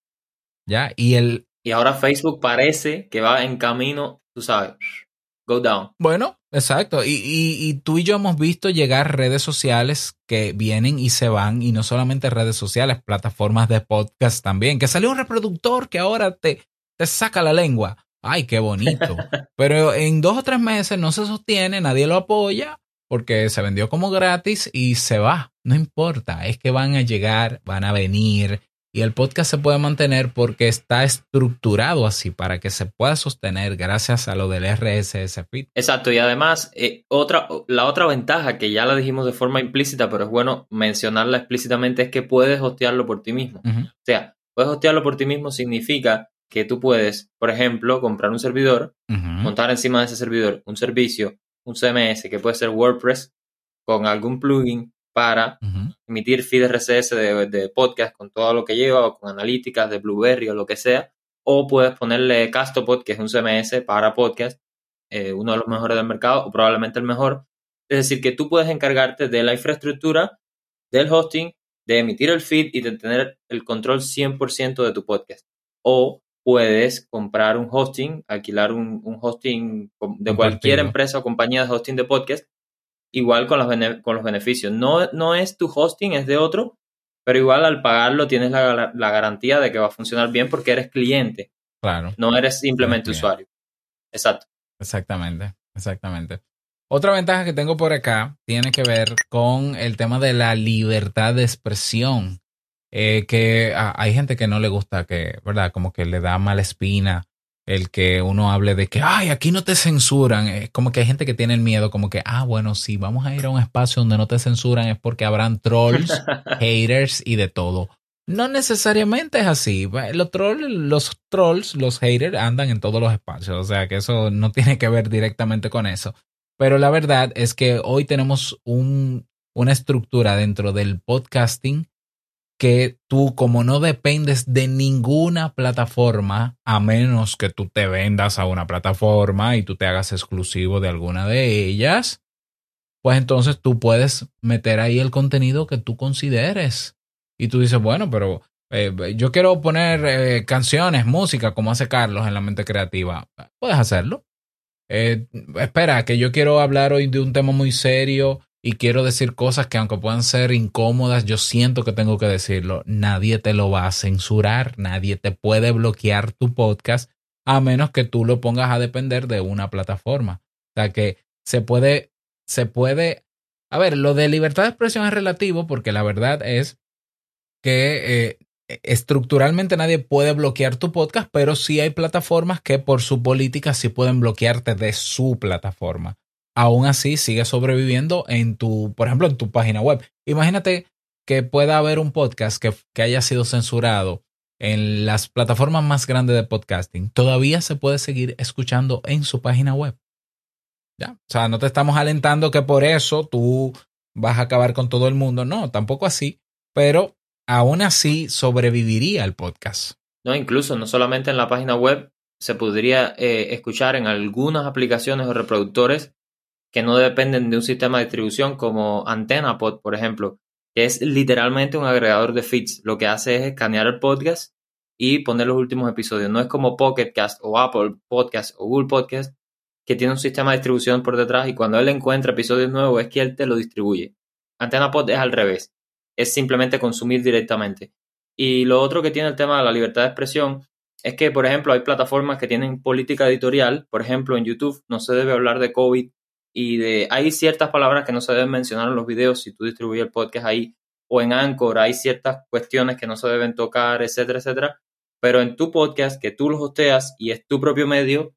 ¿Ya? 0.66 0.92
Y 0.96 1.14
el... 1.14 1.46
Y 1.64 1.70
ahora 1.70 1.94
Facebook 1.94 2.40
parece 2.40 3.08
que 3.08 3.20
va 3.20 3.42
en 3.42 3.56
camino, 3.56 4.22
tú 4.34 4.42
sabes, 4.42 4.76
go 5.46 5.60
down. 5.60 5.90
Bueno, 5.98 6.38
exacto. 6.52 7.02
Y, 7.02 7.14
y, 7.14 7.68
y 7.68 7.74
tú 7.80 7.98
y 7.98 8.04
yo 8.04 8.16
hemos 8.16 8.36
visto 8.36 8.68
llegar 8.68 9.16
redes 9.16 9.42
sociales 9.42 10.18
que 10.26 10.52
vienen 10.52 10.98
y 10.98 11.10
se 11.10 11.28
van, 11.28 11.62
y 11.62 11.72
no 11.72 11.82
solamente 11.82 12.30
redes 12.30 12.56
sociales, 12.56 13.02
plataformas 13.02 13.68
de 13.68 13.80
podcast 13.80 14.44
también, 14.44 14.78
que 14.78 14.88
salió 14.88 15.10
un 15.10 15.18
reproductor 15.18 15.88
que 15.88 15.98
ahora 15.98 16.36
te, 16.36 16.62
te 16.98 17.06
saca 17.06 17.42
la 17.42 17.54
lengua. 17.54 18.06
Ay, 18.22 18.44
qué 18.44 18.58
bonito. 18.58 19.16
Pero 19.56 19.94
en 19.94 20.20
dos 20.20 20.38
o 20.38 20.42
tres 20.42 20.60
meses 20.60 20.98
no 20.98 21.12
se 21.12 21.24
sostiene, 21.26 21.80
nadie 21.80 22.06
lo 22.06 22.16
apoya 22.16 22.78
porque 23.08 23.48
se 23.50 23.62
vendió 23.62 23.88
como 23.88 24.10
gratis 24.10 24.70
y 24.72 24.96
se 24.96 25.18
va. 25.18 25.52
No 25.64 25.74
importa, 25.74 26.46
es 26.46 26.58
que 26.58 26.70
van 26.70 26.94
a 26.94 27.02
llegar, 27.02 27.60
van 27.64 27.84
a 27.84 27.92
venir 27.92 28.60
Y 28.90 29.02
el 29.02 29.12
podcast 29.12 29.50
se 29.50 29.58
puede 29.58 29.78
mantener 29.78 30.32
porque 30.32 30.66
está 30.66 31.04
estructurado 31.04 32.06
así 32.06 32.30
para 32.30 32.58
que 32.58 32.70
se 32.70 32.86
pueda 32.86 33.16
sostener 33.16 33.76
gracias 33.76 34.28
a 34.28 34.34
lo 34.34 34.48
del 34.48 34.64
RSS 34.64 35.44
feed. 35.50 35.66
Exacto, 35.74 36.10
y 36.10 36.18
además, 36.18 36.72
eh, 36.74 37.04
otra, 37.08 37.48
la 37.66 37.84
otra 37.84 38.06
ventaja 38.06 38.56
que 38.56 38.70
ya 38.70 38.86
la 38.86 38.96
dijimos 38.96 39.26
de 39.26 39.32
forma 39.32 39.60
implícita, 39.60 40.08
pero 40.08 40.24
es 40.24 40.30
bueno 40.30 40.66
mencionarla 40.70 41.36
explícitamente, 41.36 42.02
es 42.02 42.10
que 42.10 42.22
puedes 42.22 42.60
hostearlo 42.60 43.06
por 43.06 43.22
ti 43.22 43.34
mismo. 43.34 43.60
O 43.64 44.04
sea, 44.06 44.36
puedes 44.54 44.72
hostearlo 44.72 45.02
por 45.02 45.16
ti 45.16 45.26
mismo 45.26 45.50
significa 45.50 46.30
que 46.50 46.64
tú 46.64 46.80
puedes, 46.80 47.30
por 47.38 47.50
ejemplo, 47.50 48.00
comprar 48.00 48.30
un 48.30 48.38
servidor, 48.38 48.94
montar 49.06 49.70
encima 49.70 50.00
de 50.00 50.06
ese 50.06 50.16
servidor 50.16 50.62
un 50.64 50.76
servicio, 50.76 51.38
un 51.68 51.74
CMS 51.74 52.28
que 52.30 52.38
puede 52.38 52.54
ser 52.54 52.70
WordPress, 52.70 53.34
con 53.84 54.06
algún 54.06 54.40
plugin 54.40 54.92
para 55.12 55.58
emitir 56.06 56.42
feed 56.42 56.66
RSS 56.66 57.10
de, 57.10 57.46
de 57.46 57.68
podcast 57.68 58.14
con 58.14 58.30
todo 58.30 58.54
lo 58.54 58.64
que 58.64 58.76
lleva 58.76 59.06
o 59.06 59.18
con 59.18 59.30
analíticas 59.30 59.90
de 59.90 59.98
Blueberry 59.98 60.48
o 60.48 60.54
lo 60.54 60.66
que 60.66 60.76
sea. 60.76 61.12
O 61.44 61.66
puedes 61.66 61.96
ponerle 61.98 62.50
Castopod, 62.50 63.02
que 63.02 63.12
es 63.12 63.18
un 63.18 63.28
CMS 63.28 63.82
para 63.86 64.14
podcast, 64.14 64.60
eh, 65.10 65.32
uno 65.32 65.52
de 65.52 65.58
los 65.58 65.66
mejores 65.68 65.96
del 65.96 66.06
mercado 66.06 66.46
o 66.46 66.50
probablemente 66.50 66.98
el 66.98 67.04
mejor. 67.04 67.46
Es 67.90 67.98
decir, 67.98 68.20
que 68.22 68.32
tú 68.32 68.48
puedes 68.48 68.68
encargarte 68.68 69.28
de 69.28 69.42
la 69.42 69.54
infraestructura, 69.54 70.38
del 70.90 71.10
hosting, 71.10 71.52
de 71.86 71.98
emitir 71.98 72.30
el 72.30 72.40
feed 72.40 72.70
y 72.72 72.82
de 72.82 72.92
tener 72.92 73.38
el 73.48 73.64
control 73.64 74.00
100% 74.00 74.84
de 74.84 74.92
tu 74.92 75.04
podcast. 75.04 75.46
O 75.82 76.22
puedes 76.48 77.06
comprar 77.10 77.58
un 77.58 77.68
hosting, 77.70 78.24
alquilar 78.26 78.72
un, 78.72 79.02
un 79.04 79.18
hosting 79.20 79.90
de 80.18 80.34
cualquier 80.34 80.78
empresa 80.78 81.18
o 81.18 81.22
compañía 81.22 81.66
de 81.66 81.70
hosting 81.70 81.94
de 81.94 82.04
podcast 82.04 82.44
igual 83.12 83.46
con 83.46 83.58
los, 83.58 83.68
bene- 83.68 84.00
con 84.00 84.14
los 84.16 84.24
beneficios. 84.24 84.72
No, 84.72 85.10
no 85.12 85.34
es 85.34 85.58
tu 85.58 85.66
hosting, 85.74 86.14
es 86.14 86.26
de 86.26 86.38
otro, 86.38 86.78
pero 87.26 87.38
igual 87.38 87.66
al 87.66 87.82
pagarlo 87.82 88.26
tienes 88.28 88.50
la, 88.50 88.92
la 88.94 89.10
garantía 89.10 89.60
de 89.60 89.70
que 89.70 89.78
va 89.78 89.88
a 89.88 89.90
funcionar 89.90 90.30
bien 90.32 90.48
porque 90.48 90.72
eres 90.72 90.88
cliente, 90.90 91.50
Claro. 91.82 92.14
no 92.16 92.34
eres 92.34 92.60
simplemente 92.60 93.10
Eres 93.10 93.18
usuario. 93.18 93.46
Exacto. 94.10 94.46
Exactamente, 94.80 95.54
exactamente. 95.76 96.40
Otra 96.90 97.12
ventaja 97.12 97.44
que 97.44 97.52
tengo 97.52 97.76
por 97.76 97.92
acá 97.92 98.38
tiene 98.46 98.70
que 98.72 98.84
ver 98.84 99.14
con 99.28 99.74
el 99.76 99.98
tema 99.98 100.18
de 100.18 100.32
la 100.32 100.54
libertad 100.54 101.34
de 101.34 101.42
expresión. 101.42 102.40
Eh, 102.90 103.26
que 103.28 103.74
hay 103.76 104.14
gente 104.14 104.36
que 104.36 104.46
no 104.46 104.60
le 104.60 104.68
gusta 104.68 105.04
que, 105.04 105.38
¿verdad? 105.44 105.72
Como 105.72 105.92
que 105.92 106.06
le 106.06 106.20
da 106.20 106.38
mala 106.38 106.62
espina 106.62 107.24
el 107.66 107.90
que 107.90 108.22
uno 108.22 108.50
hable 108.50 108.74
de 108.74 108.86
que, 108.86 109.02
ay, 109.02 109.28
aquí 109.28 109.52
no 109.52 109.62
te 109.62 109.74
censuran. 109.74 110.48
Es 110.48 110.70
como 110.70 110.90
que 110.90 111.00
hay 111.00 111.06
gente 111.06 111.26
que 111.26 111.34
tiene 111.34 111.52
el 111.52 111.60
miedo, 111.60 111.90
como 111.90 112.08
que, 112.08 112.22
ah, 112.24 112.44
bueno, 112.44 112.74
si 112.74 112.96
vamos 112.96 113.26
a 113.26 113.34
ir 113.34 113.44
a 113.44 113.50
un 113.50 113.60
espacio 113.60 114.00
donde 114.00 114.16
no 114.16 114.26
te 114.26 114.38
censuran 114.38 114.88
es 114.88 114.98
porque 114.98 115.26
habrán 115.26 115.60
trolls, 115.60 116.10
haters 116.60 117.22
y 117.26 117.36
de 117.36 117.48
todo. 117.48 117.90
No 118.26 118.48
necesariamente 118.48 119.40
es 119.40 119.46
así. 119.46 119.86
Los 120.14 120.30
trolls, 120.30 120.62
los 120.62 121.20
trolls, 121.28 121.74
los 121.74 121.98
haters 121.98 122.38
andan 122.38 122.70
en 122.70 122.80
todos 122.80 123.02
los 123.02 123.12
espacios. 123.12 123.58
O 123.58 123.64
sea 123.64 123.86
que 123.86 123.96
eso 123.96 124.30
no 124.30 124.50
tiene 124.52 124.78
que 124.78 124.88
ver 124.88 125.10
directamente 125.10 125.68
con 125.68 125.86
eso. 125.86 126.14
Pero 126.56 126.78
la 126.78 126.88
verdad 126.88 127.32
es 127.34 127.52
que 127.52 127.82
hoy 127.84 128.06
tenemos 128.06 128.58
un, 128.64 129.28
una 129.54 129.72
estructura 129.72 130.36
dentro 130.36 130.72
del 130.72 131.00
podcasting 131.00 131.86
que 132.58 132.98
tú, 133.08 133.34
como 133.36 133.62
no 133.62 133.78
dependes 133.78 134.52
de 134.52 134.66
ninguna 134.66 135.54
plataforma, 135.54 136.58
a 136.64 136.80
menos 136.80 137.36
que 137.36 137.50
tú 137.50 137.68
te 137.68 137.86
vendas 137.86 138.38
a 138.38 138.46
una 138.46 138.66
plataforma 138.66 139.56
y 139.56 139.62
tú 139.62 139.76
te 139.76 139.86
hagas 139.86 140.12
exclusivo 140.12 140.80
de 140.80 140.88
alguna 140.88 141.26
de 141.26 141.66
ellas, 141.66 142.20
pues 143.02 143.16
entonces 143.16 143.60
tú 143.60 143.78
puedes 143.78 144.26
meter 144.42 144.80
ahí 144.80 144.98
el 144.98 145.12
contenido 145.12 145.66
que 145.66 145.78
tú 145.78 145.96
consideres. 145.96 146.96
Y 147.38 147.46
tú 147.46 147.60
dices, 147.60 147.80
bueno, 147.80 148.10
pero 148.10 148.42
eh, 148.70 148.92
yo 149.16 149.30
quiero 149.30 149.60
poner 149.60 150.04
eh, 150.04 150.44
canciones, 150.44 151.06
música, 151.06 151.54
como 151.54 151.70
hace 151.70 151.88
Carlos 151.88 152.26
en 152.26 152.34
la 152.34 152.40
mente 152.40 152.64
creativa. 152.64 153.28
Puedes 153.60 153.78
hacerlo. 153.78 154.24
Eh, 154.90 155.26
espera, 155.56 156.04
que 156.04 156.18
yo 156.18 156.32
quiero 156.32 156.60
hablar 156.60 156.92
hoy 156.92 157.06
de 157.06 157.20
un 157.20 157.32
tema 157.32 157.52
muy 157.52 157.70
serio 157.70 158.40
y 158.62 158.72
quiero 158.72 159.04
decir 159.04 159.34
cosas 159.34 159.68
que 159.68 159.78
aunque 159.78 159.98
puedan 159.98 160.22
ser 160.22 160.52
incómodas, 160.52 161.24
yo 161.24 161.38
siento 161.38 161.84
que 161.84 161.92
tengo 161.92 162.18
que 162.18 162.26
decirlo. 162.26 162.82
Nadie 162.86 163.38
te 163.38 163.54
lo 163.54 163.70
va 163.70 163.86
a 163.86 163.92
censurar, 163.92 164.74
nadie 164.78 165.16
te 165.16 165.30
puede 165.30 165.70
bloquear 165.70 166.32
tu 166.32 166.54
podcast 166.54 167.10
a 167.46 167.60
menos 167.60 167.90
que 167.90 168.04
tú 168.04 168.24
lo 168.24 168.40
pongas 168.40 168.70
a 168.70 168.78
depender 168.78 169.26
de 169.26 169.40
una 169.40 169.70
plataforma. 169.70 170.42
O 170.76 170.80
sea 170.80 170.92
que 170.92 171.18
se 171.46 171.60
puede, 171.60 172.12
se 172.46 172.66
puede, 172.66 173.24
a 173.70 173.78
ver, 173.78 173.96
lo 173.96 174.14
de 174.14 174.28
libertad 174.28 174.64
de 174.64 174.70
expresión 174.70 175.06
es 175.06 175.12
relativo 175.12 175.66
porque 175.66 175.92
la 175.92 176.02
verdad 176.02 176.42
es 176.42 176.78
que 177.62 178.28
eh, 178.28 178.38
estructuralmente 178.82 179.76
nadie 179.76 179.98
puede 179.98 180.32
bloquear 180.32 180.76
tu 180.76 180.92
podcast, 180.92 181.30
pero 181.32 181.56
sí 181.56 181.80
hay 181.80 181.90
plataformas 181.90 182.60
que 182.60 182.78
por 182.78 183.00
su 183.02 183.22
política 183.22 183.72
sí 183.72 183.88
pueden 183.88 184.20
bloquearte 184.20 184.74
de 184.74 184.92
su 184.92 185.38
plataforma. 185.40 186.18
Aún 186.58 186.86
así, 186.86 187.16
sigue 187.16 187.44
sobreviviendo 187.44 188.24
en 188.26 188.56
tu, 188.56 188.92
por 188.96 189.06
ejemplo, 189.06 189.28
en 189.28 189.36
tu 189.36 189.52
página 189.52 189.80
web. 189.80 190.02
Imagínate 190.26 190.86
que 191.24 191.44
pueda 191.44 191.78
haber 191.78 192.00
un 192.00 192.10
podcast 192.10 192.60
que, 192.60 192.74
que 192.92 193.02
haya 193.02 193.22
sido 193.22 193.44
censurado 193.44 194.24
en 194.60 195.06
las 195.06 195.28
plataformas 195.28 195.84
más 195.84 196.08
grandes 196.08 196.34
de 196.34 196.42
podcasting. 196.42 197.10
Todavía 197.10 197.60
se 197.60 197.76
puede 197.76 198.00
seguir 198.00 198.34
escuchando 198.38 199.02
en 199.04 199.22
su 199.22 199.40
página 199.40 199.72
web. 199.72 199.96
¿Ya? 201.00 201.12
O 201.12 201.28
sea, 201.28 201.48
no 201.48 201.60
te 201.60 201.66
estamos 201.66 201.96
alentando 201.96 202.50
que 202.50 202.62
por 202.62 202.82
eso 202.82 203.22
tú 203.22 203.72
vas 204.16 204.38
a 204.38 204.42
acabar 204.42 204.72
con 204.72 204.88
todo 204.88 205.06
el 205.06 205.14
mundo. 205.14 205.44
No, 205.44 205.70
tampoco 205.70 206.06
así. 206.06 206.40
Pero 206.74 207.16
aún 207.46 207.82
así 207.82 208.28
sobreviviría 208.28 209.24
el 209.24 209.34
podcast. 209.34 209.92
No, 210.26 210.34
incluso 210.34 210.76
no 210.76 210.88
solamente 210.88 211.30
en 211.30 211.36
la 211.36 211.46
página 211.46 211.76
web 211.76 212.10
se 212.40 212.56
podría 212.56 213.14
eh, 213.16 213.54
escuchar 213.54 213.94
en 213.94 214.08
algunas 214.08 214.66
aplicaciones 214.66 215.28
o 215.28 215.34
reproductores 215.34 216.16
que 216.72 216.82
no 216.82 216.96
dependen 216.96 217.50
de 217.50 217.56
un 217.56 217.62
sistema 217.62 217.98
de 217.98 218.04
distribución 218.04 218.56
como 218.56 219.06
AntennaPod, 219.06 219.80
por 219.80 219.94
ejemplo, 219.94 220.38
que 220.74 220.84
es 220.84 221.00
literalmente 221.00 221.78
un 221.78 221.84
agregador 221.84 222.32
de 222.32 222.42
feeds. 222.42 222.82
Lo 222.84 222.98
que 222.98 223.06
hace 223.06 223.36
es 223.36 223.42
escanear 223.42 223.86
el 223.86 223.98
podcast 223.98 224.54
y 224.98 225.20
poner 225.20 225.46
los 225.46 225.56
últimos 225.56 225.90
episodios. 225.90 226.30
No 226.30 226.40
es 226.40 226.46
como 226.46 226.76
Pocket 226.76 227.12
Cast 227.14 227.40
o 227.42 227.58
Apple 227.58 227.96
Podcast 228.08 228.54
o 228.58 228.66
Google 228.66 228.88
Podcast, 228.88 229.34
que 229.86 229.96
tiene 229.96 230.12
un 230.12 230.18
sistema 230.18 230.50
de 230.50 230.58
distribución 230.58 231.02
por 231.02 231.16
detrás 231.16 231.48
y 231.48 231.54
cuando 231.54 231.78
él 231.78 231.88
encuentra 231.88 232.32
episodios 232.32 232.70
nuevos 232.70 233.00
es 233.00 233.08
que 233.08 233.20
él 233.20 233.36
te 233.36 233.46
lo 233.46 233.56
distribuye. 233.56 234.14
AntennaPod 234.58 235.08
es 235.10 235.18
al 235.18 235.32
revés 235.32 235.72
es 236.18 236.34
simplemente 236.34 236.80
consumir 236.80 237.22
directamente. 237.22 237.92
Y 238.36 238.64
lo 238.64 238.82
otro 238.82 239.02
que 239.02 239.12
tiene 239.12 239.28
el 239.28 239.36
tema 239.36 239.58
de 239.58 239.64
la 239.64 239.72
libertad 239.72 240.02
de 240.02 240.08
expresión 240.08 240.66
es 241.04 241.14
que, 241.14 241.30
por 241.30 241.46
ejemplo, 241.46 241.72
hay 241.72 241.80
plataformas 241.80 242.38
que 242.38 242.48
tienen 242.48 242.82
política 242.82 243.28
editorial. 243.28 243.86
Por 243.88 244.02
ejemplo, 244.02 244.36
en 244.36 244.44
YouTube 244.44 244.82
no 244.88 244.98
se 244.98 245.14
debe 245.14 245.32
hablar 245.32 245.60
de 245.60 245.72
COVID 245.72 246.10
y 246.52 246.76
de... 246.78 247.08
Hay 247.10 247.30
ciertas 247.30 247.70
palabras 247.70 248.04
que 248.04 248.12
no 248.12 248.20
se 248.20 248.32
deben 248.32 248.50
mencionar 248.50 248.88
en 248.88 248.96
los 248.96 249.06
videos 249.06 249.42
si 249.42 249.52
tú 249.54 249.64
distribuyes 249.64 250.04
el 250.04 250.12
podcast 250.12 250.46
ahí. 250.46 250.74
O 251.10 251.22
en 251.22 251.32
Anchor 251.32 251.78
hay 251.78 251.94
ciertas 251.94 252.44
cuestiones 252.50 252.96
que 252.96 253.06
no 253.06 253.16
se 253.16 253.28
deben 253.28 253.54
tocar, 253.54 254.02
etcétera, 254.02 254.38
etcétera. 254.38 254.80
Pero 255.20 255.40
en 255.40 255.56
tu 255.56 255.70
podcast, 255.70 256.20
que 256.20 256.30
tú 256.30 256.50
los 256.50 256.60
hosteas 256.60 257.14
y 257.18 257.30
es 257.30 257.46
tu 257.46 257.60
propio 257.60 257.86
medio, 257.86 258.34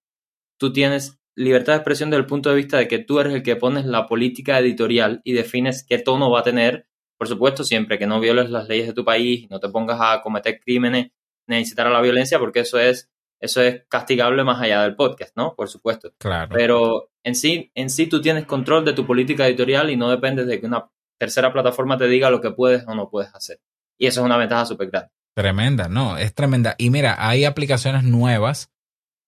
tú 0.57 0.71
tienes 0.71 1.19
libertad 1.35 1.73
de 1.73 1.77
expresión 1.77 2.09
desde 2.09 2.21
el 2.21 2.27
punto 2.27 2.49
de 2.49 2.55
vista 2.55 2.77
de 2.77 2.87
que 2.87 2.99
tú 2.99 3.19
eres 3.19 3.33
el 3.33 3.43
que 3.43 3.55
pones 3.55 3.85
la 3.85 4.07
política 4.07 4.59
editorial 4.59 5.21
y 5.23 5.33
defines 5.33 5.85
qué 5.87 5.97
tono 5.99 6.31
va 6.31 6.39
a 6.39 6.43
tener 6.43 6.87
por 7.21 7.27
supuesto, 7.27 7.63
siempre 7.63 7.99
que 7.99 8.07
no 8.07 8.19
violes 8.19 8.49
las 8.49 8.67
leyes 8.67 8.87
de 8.87 8.93
tu 8.93 9.05
país 9.05 9.47
no 9.51 9.59
te 9.59 9.69
pongas 9.69 9.99
a 10.01 10.21
cometer 10.23 10.59
crímenes 10.59 11.11
ni 11.45 11.59
incitar 11.59 11.85
a 11.85 11.91
la 11.91 12.01
violencia, 12.01 12.39
porque 12.39 12.61
eso 12.61 12.79
es, 12.79 13.11
eso 13.41 13.61
es 13.61 13.83
castigable 13.89 14.43
más 14.43 14.61
allá 14.61 14.83
del 14.83 14.95
podcast, 14.95 15.35
¿no? 15.35 15.55
Por 15.55 15.67
supuesto. 15.67 16.13
Claro. 16.19 16.53
Pero 16.53 17.09
en 17.23 17.35
sí, 17.35 17.71
en 17.73 17.89
sí 17.89 18.05
tú 18.05 18.21
tienes 18.21 18.45
control 18.45 18.85
de 18.85 18.93
tu 18.93 19.05
política 19.05 19.47
editorial 19.47 19.89
y 19.89 19.97
no 19.97 20.09
dependes 20.09 20.45
de 20.45 20.59
que 20.59 20.67
una 20.67 20.89
tercera 21.19 21.51
plataforma 21.51 21.97
te 21.97 22.07
diga 22.07 22.29
lo 22.29 22.39
que 22.39 22.51
puedes 22.51 22.87
o 22.87 22.93
no 22.93 23.09
puedes 23.09 23.33
hacer. 23.33 23.59
Y 23.97 24.05
eso 24.05 24.21
es 24.21 24.25
una 24.25 24.37
ventaja 24.37 24.65
súper 24.65 24.91
grande. 24.91 25.09
Tremenda, 25.35 25.87
no, 25.87 26.17
es 26.17 26.35
tremenda. 26.35 26.75
Y 26.77 26.91
mira, 26.91 27.15
hay 27.17 27.45
aplicaciones 27.45 28.03
nuevas 28.03 28.71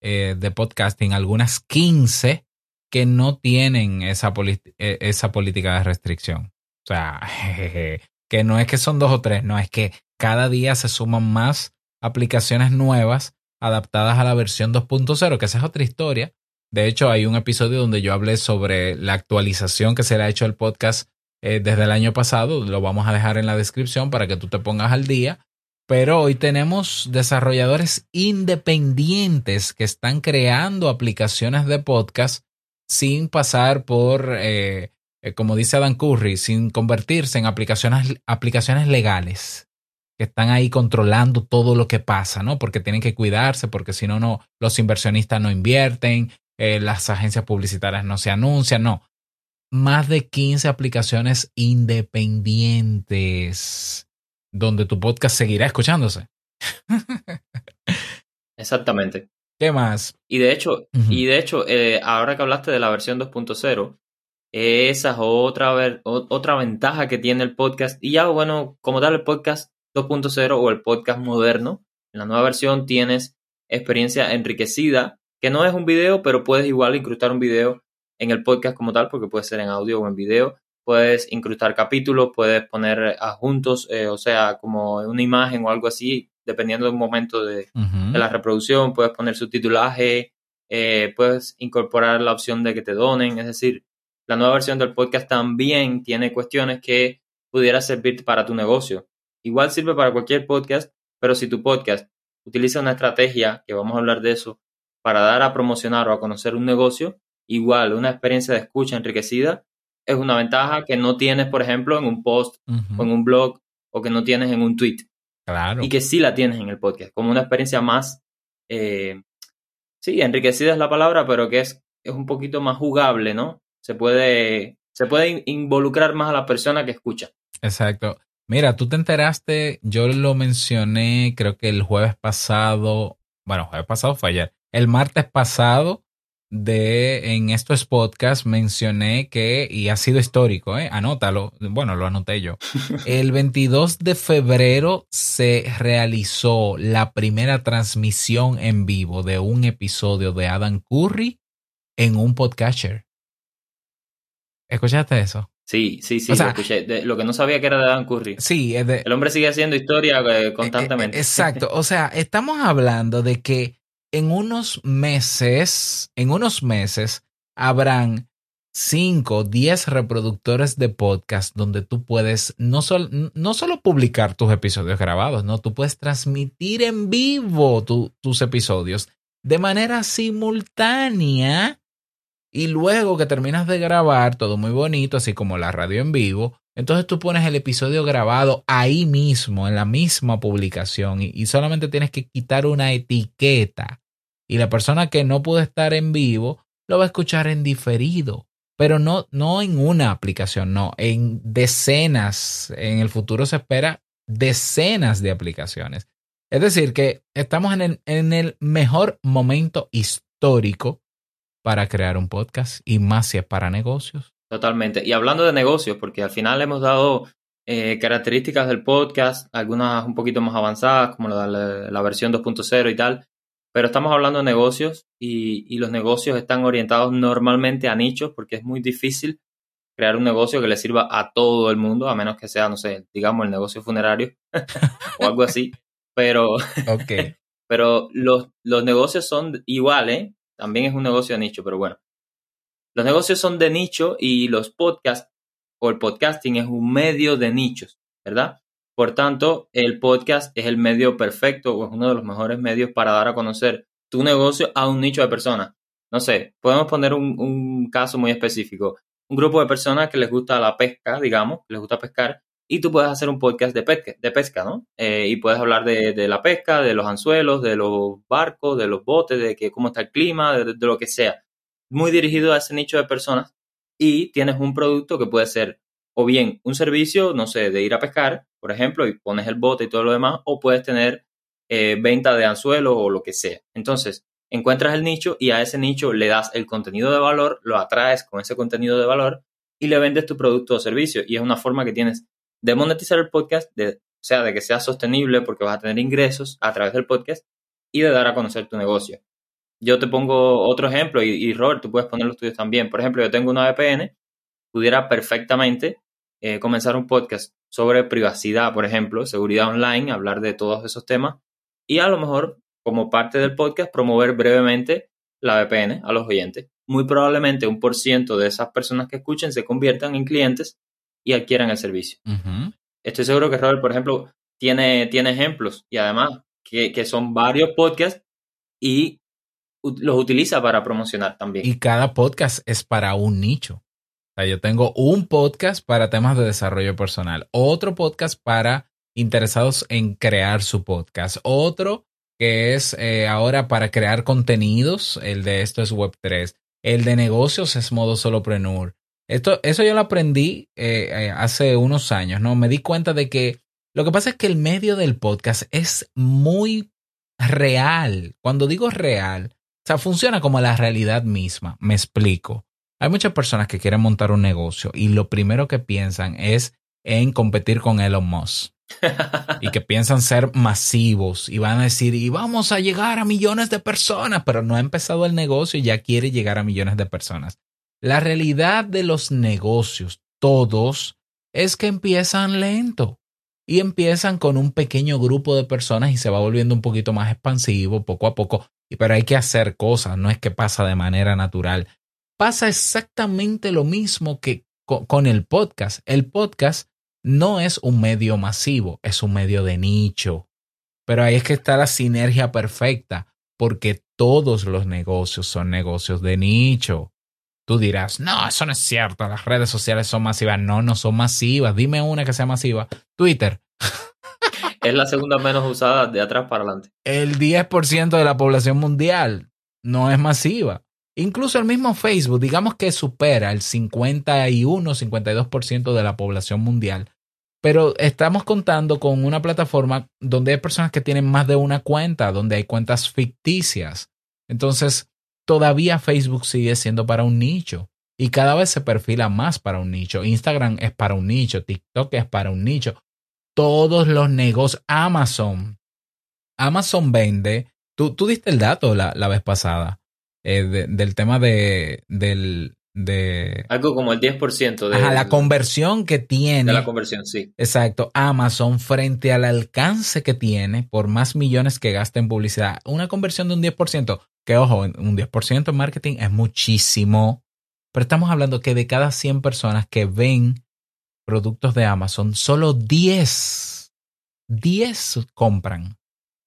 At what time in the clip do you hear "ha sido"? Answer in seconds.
139.88-140.18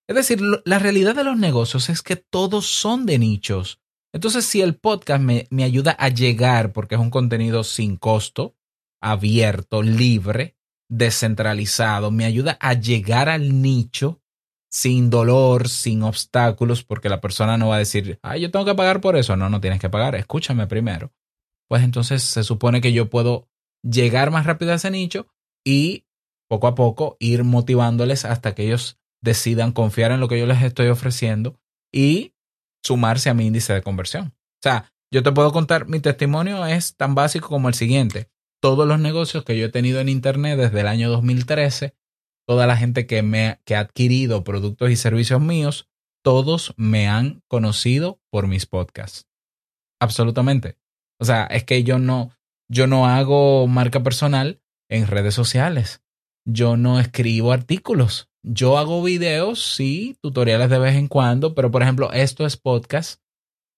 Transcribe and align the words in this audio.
Es 0.10 0.16
decir, 0.16 0.42
la 0.64 0.80
realidad 0.80 1.16
de 1.16 1.26
los 1.26 1.38
negocios 1.38 1.90
es 1.90 2.02
que 2.02 2.16
todos 2.16 2.66
son 2.68 3.06
de 3.06 3.20
nichos. 3.20 3.82
Entonces, 4.14 4.46
si 4.46 4.62
el 4.62 4.76
podcast 4.76 5.22
me, 5.22 5.48
me 5.50 5.64
ayuda 5.64 5.92
a 5.92 6.10
llegar, 6.10 6.74
porque 6.74 6.96
es 6.96 7.02
un 7.02 7.10
contenido 7.10 7.64
sin 7.64 7.98
costo, 7.98 8.56
abierto, 9.02 9.82
libre, 9.84 10.58
descentralizado, 10.90 12.12
me 12.12 12.26
ayuda 12.26 12.58
a 12.60 12.74
llegar 12.74 13.30
al 13.30 13.62
nicho 13.62 14.22
sin 14.70 15.10
dolor, 15.10 15.70
sin 15.70 16.04
obstáculos, 16.04 16.84
porque 16.84 17.10
la 17.10 17.22
persona 17.22 17.58
no 17.58 17.70
va 17.70 17.76
a 17.76 17.80
decir, 17.80 18.20
ay, 18.22 18.42
yo 18.42 18.52
tengo 18.52 18.66
que 18.66 18.76
pagar 18.76 19.02
por 19.02 19.16
eso. 19.16 19.36
No, 19.36 19.50
no 19.50 19.62
tienes 19.62 19.80
que 19.80 19.90
pagar, 19.90 20.16
escúchame 20.16 20.68
primero. 20.68 21.12
Pues 21.68 21.84
entonces 21.84 22.24
se 22.24 22.44
supone 22.44 22.82
que 22.82 22.94
yo 22.94 23.10
puedo 23.10 23.50
llegar 23.84 24.32
más 24.32 24.46
rápido 24.46 24.72
a 24.72 24.76
ese 24.76 24.92
nicho 24.92 25.28
y 25.66 26.06
poco 26.50 26.68
a 26.68 26.76
poco 26.76 27.18
ir 27.20 27.44
motivándoles 27.44 28.26
hasta 28.26 28.56
que 28.56 28.66
ellos 28.66 29.00
decidan 29.22 29.72
confiar 29.72 30.12
en 30.12 30.20
lo 30.20 30.28
que 30.28 30.40
yo 30.40 30.46
les 30.46 30.62
estoy 30.62 30.88
ofreciendo 30.88 31.60
y 31.92 32.34
sumarse 32.88 33.30
a 33.30 33.34
mi 33.34 33.46
índice 33.46 33.74
de 33.74 33.82
conversión. 33.82 34.28
O 34.28 34.64
sea, 34.64 34.92
yo 35.12 35.22
te 35.22 35.32
puedo 35.32 35.52
contar, 35.52 35.88
mi 35.88 36.00
testimonio 36.00 36.66
es 36.66 36.96
tan 36.96 37.16
básico 37.16 37.50
como 37.50 37.68
el 37.68 37.74
siguiente. 37.74 38.30
Todos 38.62 38.88
los 38.88 39.00
negocios 39.00 39.44
que 39.44 39.58
yo 39.58 39.66
he 39.66 39.70
tenido 39.70 40.00
en 40.00 40.10
Internet 40.10 40.58
desde 40.58 40.80
el 40.80 40.88
año 40.88 41.10
2013, 41.10 41.96
toda 42.48 42.66
la 42.66 42.78
gente 42.78 43.06
que, 43.06 43.22
me, 43.22 43.60
que 43.66 43.76
ha 43.76 43.82
adquirido 43.82 44.44
productos 44.44 44.90
y 44.90 44.96
servicios 44.96 45.42
míos, 45.42 45.90
todos 46.24 46.74
me 46.78 47.08
han 47.08 47.44
conocido 47.48 48.22
por 48.32 48.48
mis 48.48 48.66
podcasts. 48.66 49.28
Absolutamente. 50.00 50.78
O 51.20 51.26
sea, 51.26 51.46
es 51.46 51.64
que 51.64 51.84
yo 51.84 52.00
no, 52.00 52.32
yo 52.70 52.88
no 52.88 53.08
hago 53.08 53.68
marca 53.68 54.02
personal 54.02 54.62
en 54.90 55.08
redes 55.08 55.34
sociales. 55.34 56.02
Yo 56.46 56.78
no 56.78 57.00
escribo 57.00 57.52
artículos. 57.52 58.30
Yo 58.44 58.78
hago 58.78 59.04
videos, 59.04 59.76
sí, 59.76 60.18
tutoriales 60.22 60.70
de 60.70 60.80
vez 60.80 60.96
en 60.96 61.08
cuando, 61.08 61.54
pero 61.56 61.72
por 61.72 61.82
ejemplo, 61.82 62.12
esto 62.14 62.46
es 62.46 62.58
podcast. 62.58 63.22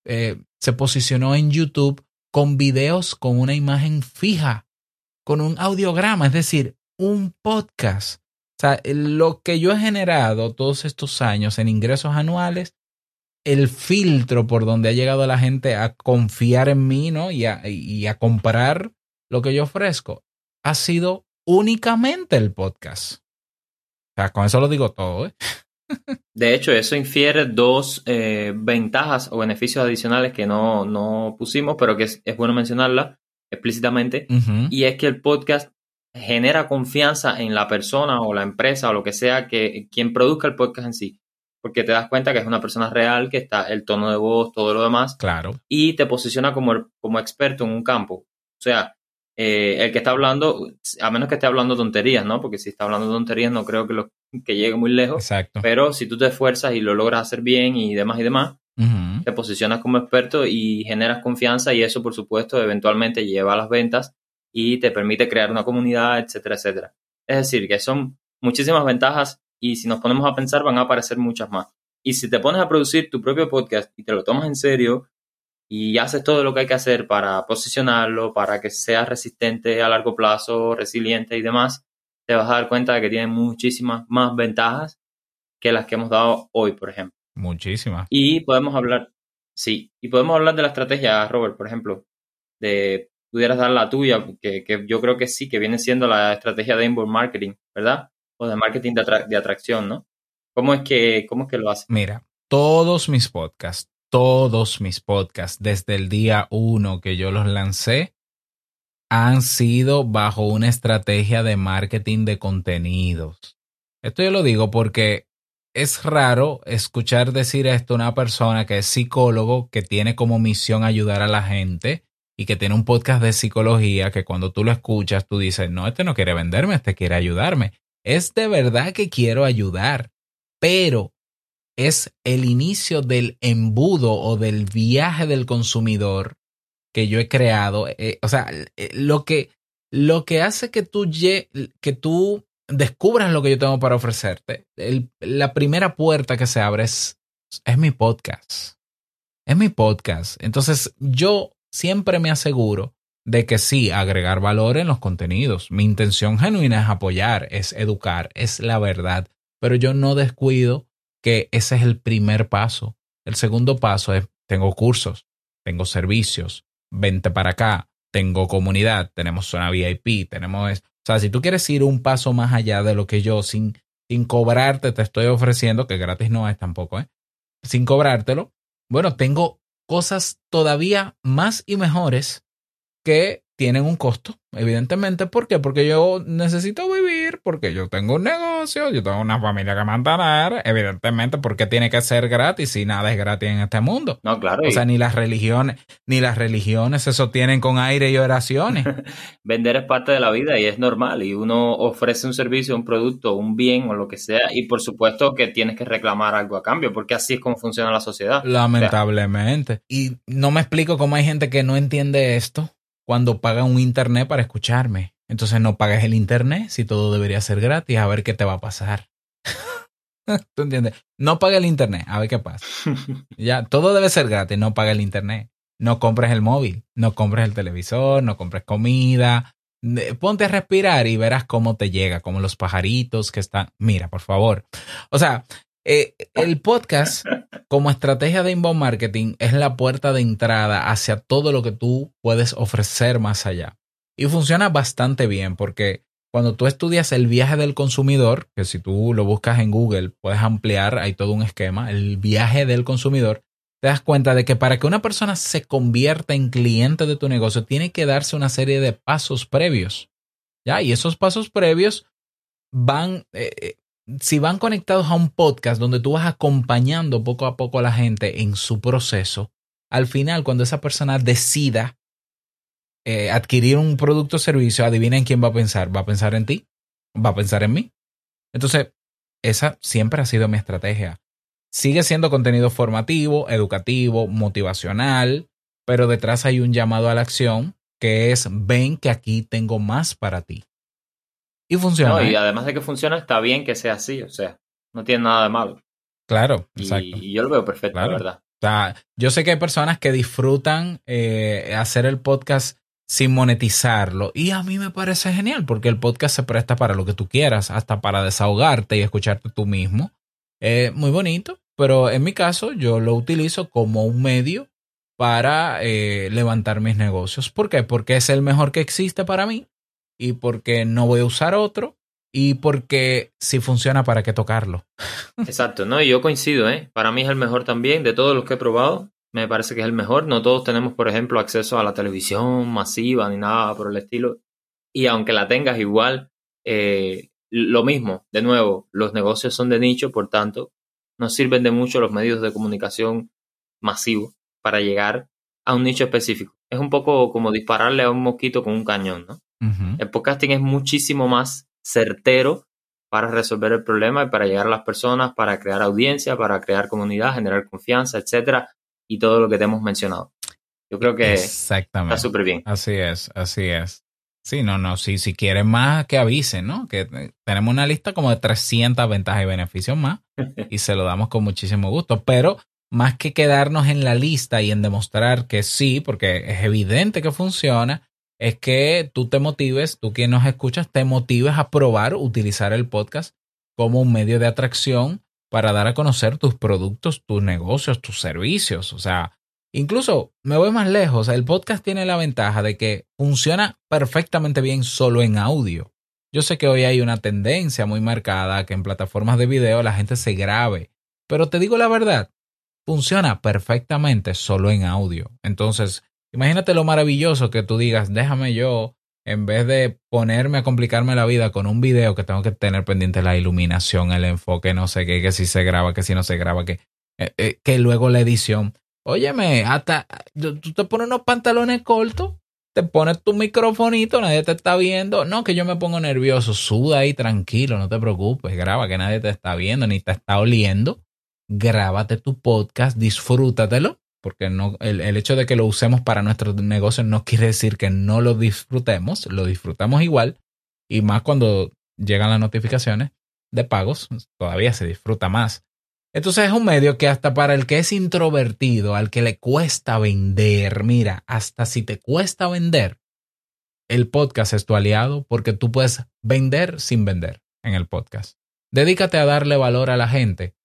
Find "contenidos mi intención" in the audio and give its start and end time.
155.00-156.40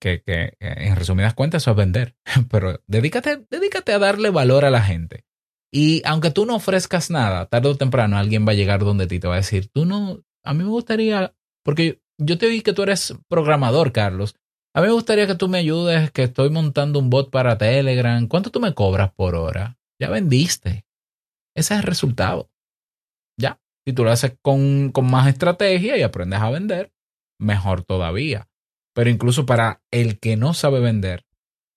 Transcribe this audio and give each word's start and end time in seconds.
que, 0.00 0.22
que 0.22 0.56
en 0.60 0.96
resumidas 0.96 1.34
cuentas 1.34 1.62
eso 1.62 1.72
es 1.72 1.76
vender, 1.76 2.16
pero 2.50 2.80
dedícate, 2.86 3.44
dedícate 3.50 3.92
a 3.92 3.98
darle 3.98 4.30
valor 4.30 4.64
a 4.64 4.70
la 4.70 4.82
gente. 4.82 5.24
Y 5.72 6.02
aunque 6.04 6.30
tú 6.30 6.46
no 6.46 6.56
ofrezcas 6.56 7.10
nada, 7.10 7.46
tarde 7.46 7.68
o 7.68 7.76
temprano 7.76 8.18
alguien 8.18 8.46
va 8.46 8.52
a 8.52 8.56
llegar 8.56 8.80
donde 8.80 9.06
ti 9.06 9.20
te 9.20 9.28
va 9.28 9.34
a 9.34 9.38
decir, 9.38 9.68
tú 9.68 9.84
no, 9.84 10.24
a 10.42 10.52
mí 10.52 10.64
me 10.64 10.70
gustaría, 10.70 11.34
porque 11.64 12.02
yo 12.18 12.38
te 12.38 12.48
vi 12.48 12.62
que 12.62 12.72
tú 12.72 12.82
eres 12.82 13.14
programador, 13.28 13.92
Carlos, 13.92 14.34
a 14.74 14.80
mí 14.80 14.86
me 14.86 14.92
gustaría 14.92 15.26
que 15.26 15.34
tú 15.34 15.48
me 15.48 15.58
ayudes, 15.58 16.10
que 16.12 16.24
estoy 16.24 16.50
montando 16.50 17.00
un 17.00 17.10
bot 17.10 17.30
para 17.30 17.58
Telegram. 17.58 18.26
¿Cuánto 18.28 18.50
tú 18.50 18.60
me 18.60 18.74
cobras 18.74 19.12
por 19.12 19.34
hora? 19.34 19.78
Ya 20.00 20.10
vendiste. 20.10 20.86
Ese 21.56 21.74
es 21.74 21.80
el 21.80 21.82
resultado. 21.82 22.50
Ya. 23.36 23.60
Si 23.84 23.92
tú 23.92 24.04
lo 24.04 24.12
haces 24.12 24.36
con, 24.42 24.92
con 24.92 25.10
más 25.10 25.26
estrategia 25.26 25.96
y 25.96 26.02
aprendes 26.02 26.40
a 26.40 26.50
vender, 26.50 26.92
mejor 27.40 27.82
todavía. 27.82 28.48
Pero 29.00 29.08
incluso 29.08 29.46
para 29.46 29.80
el 29.90 30.18
que 30.18 30.36
no 30.36 30.52
sabe 30.52 30.78
vender, 30.78 31.24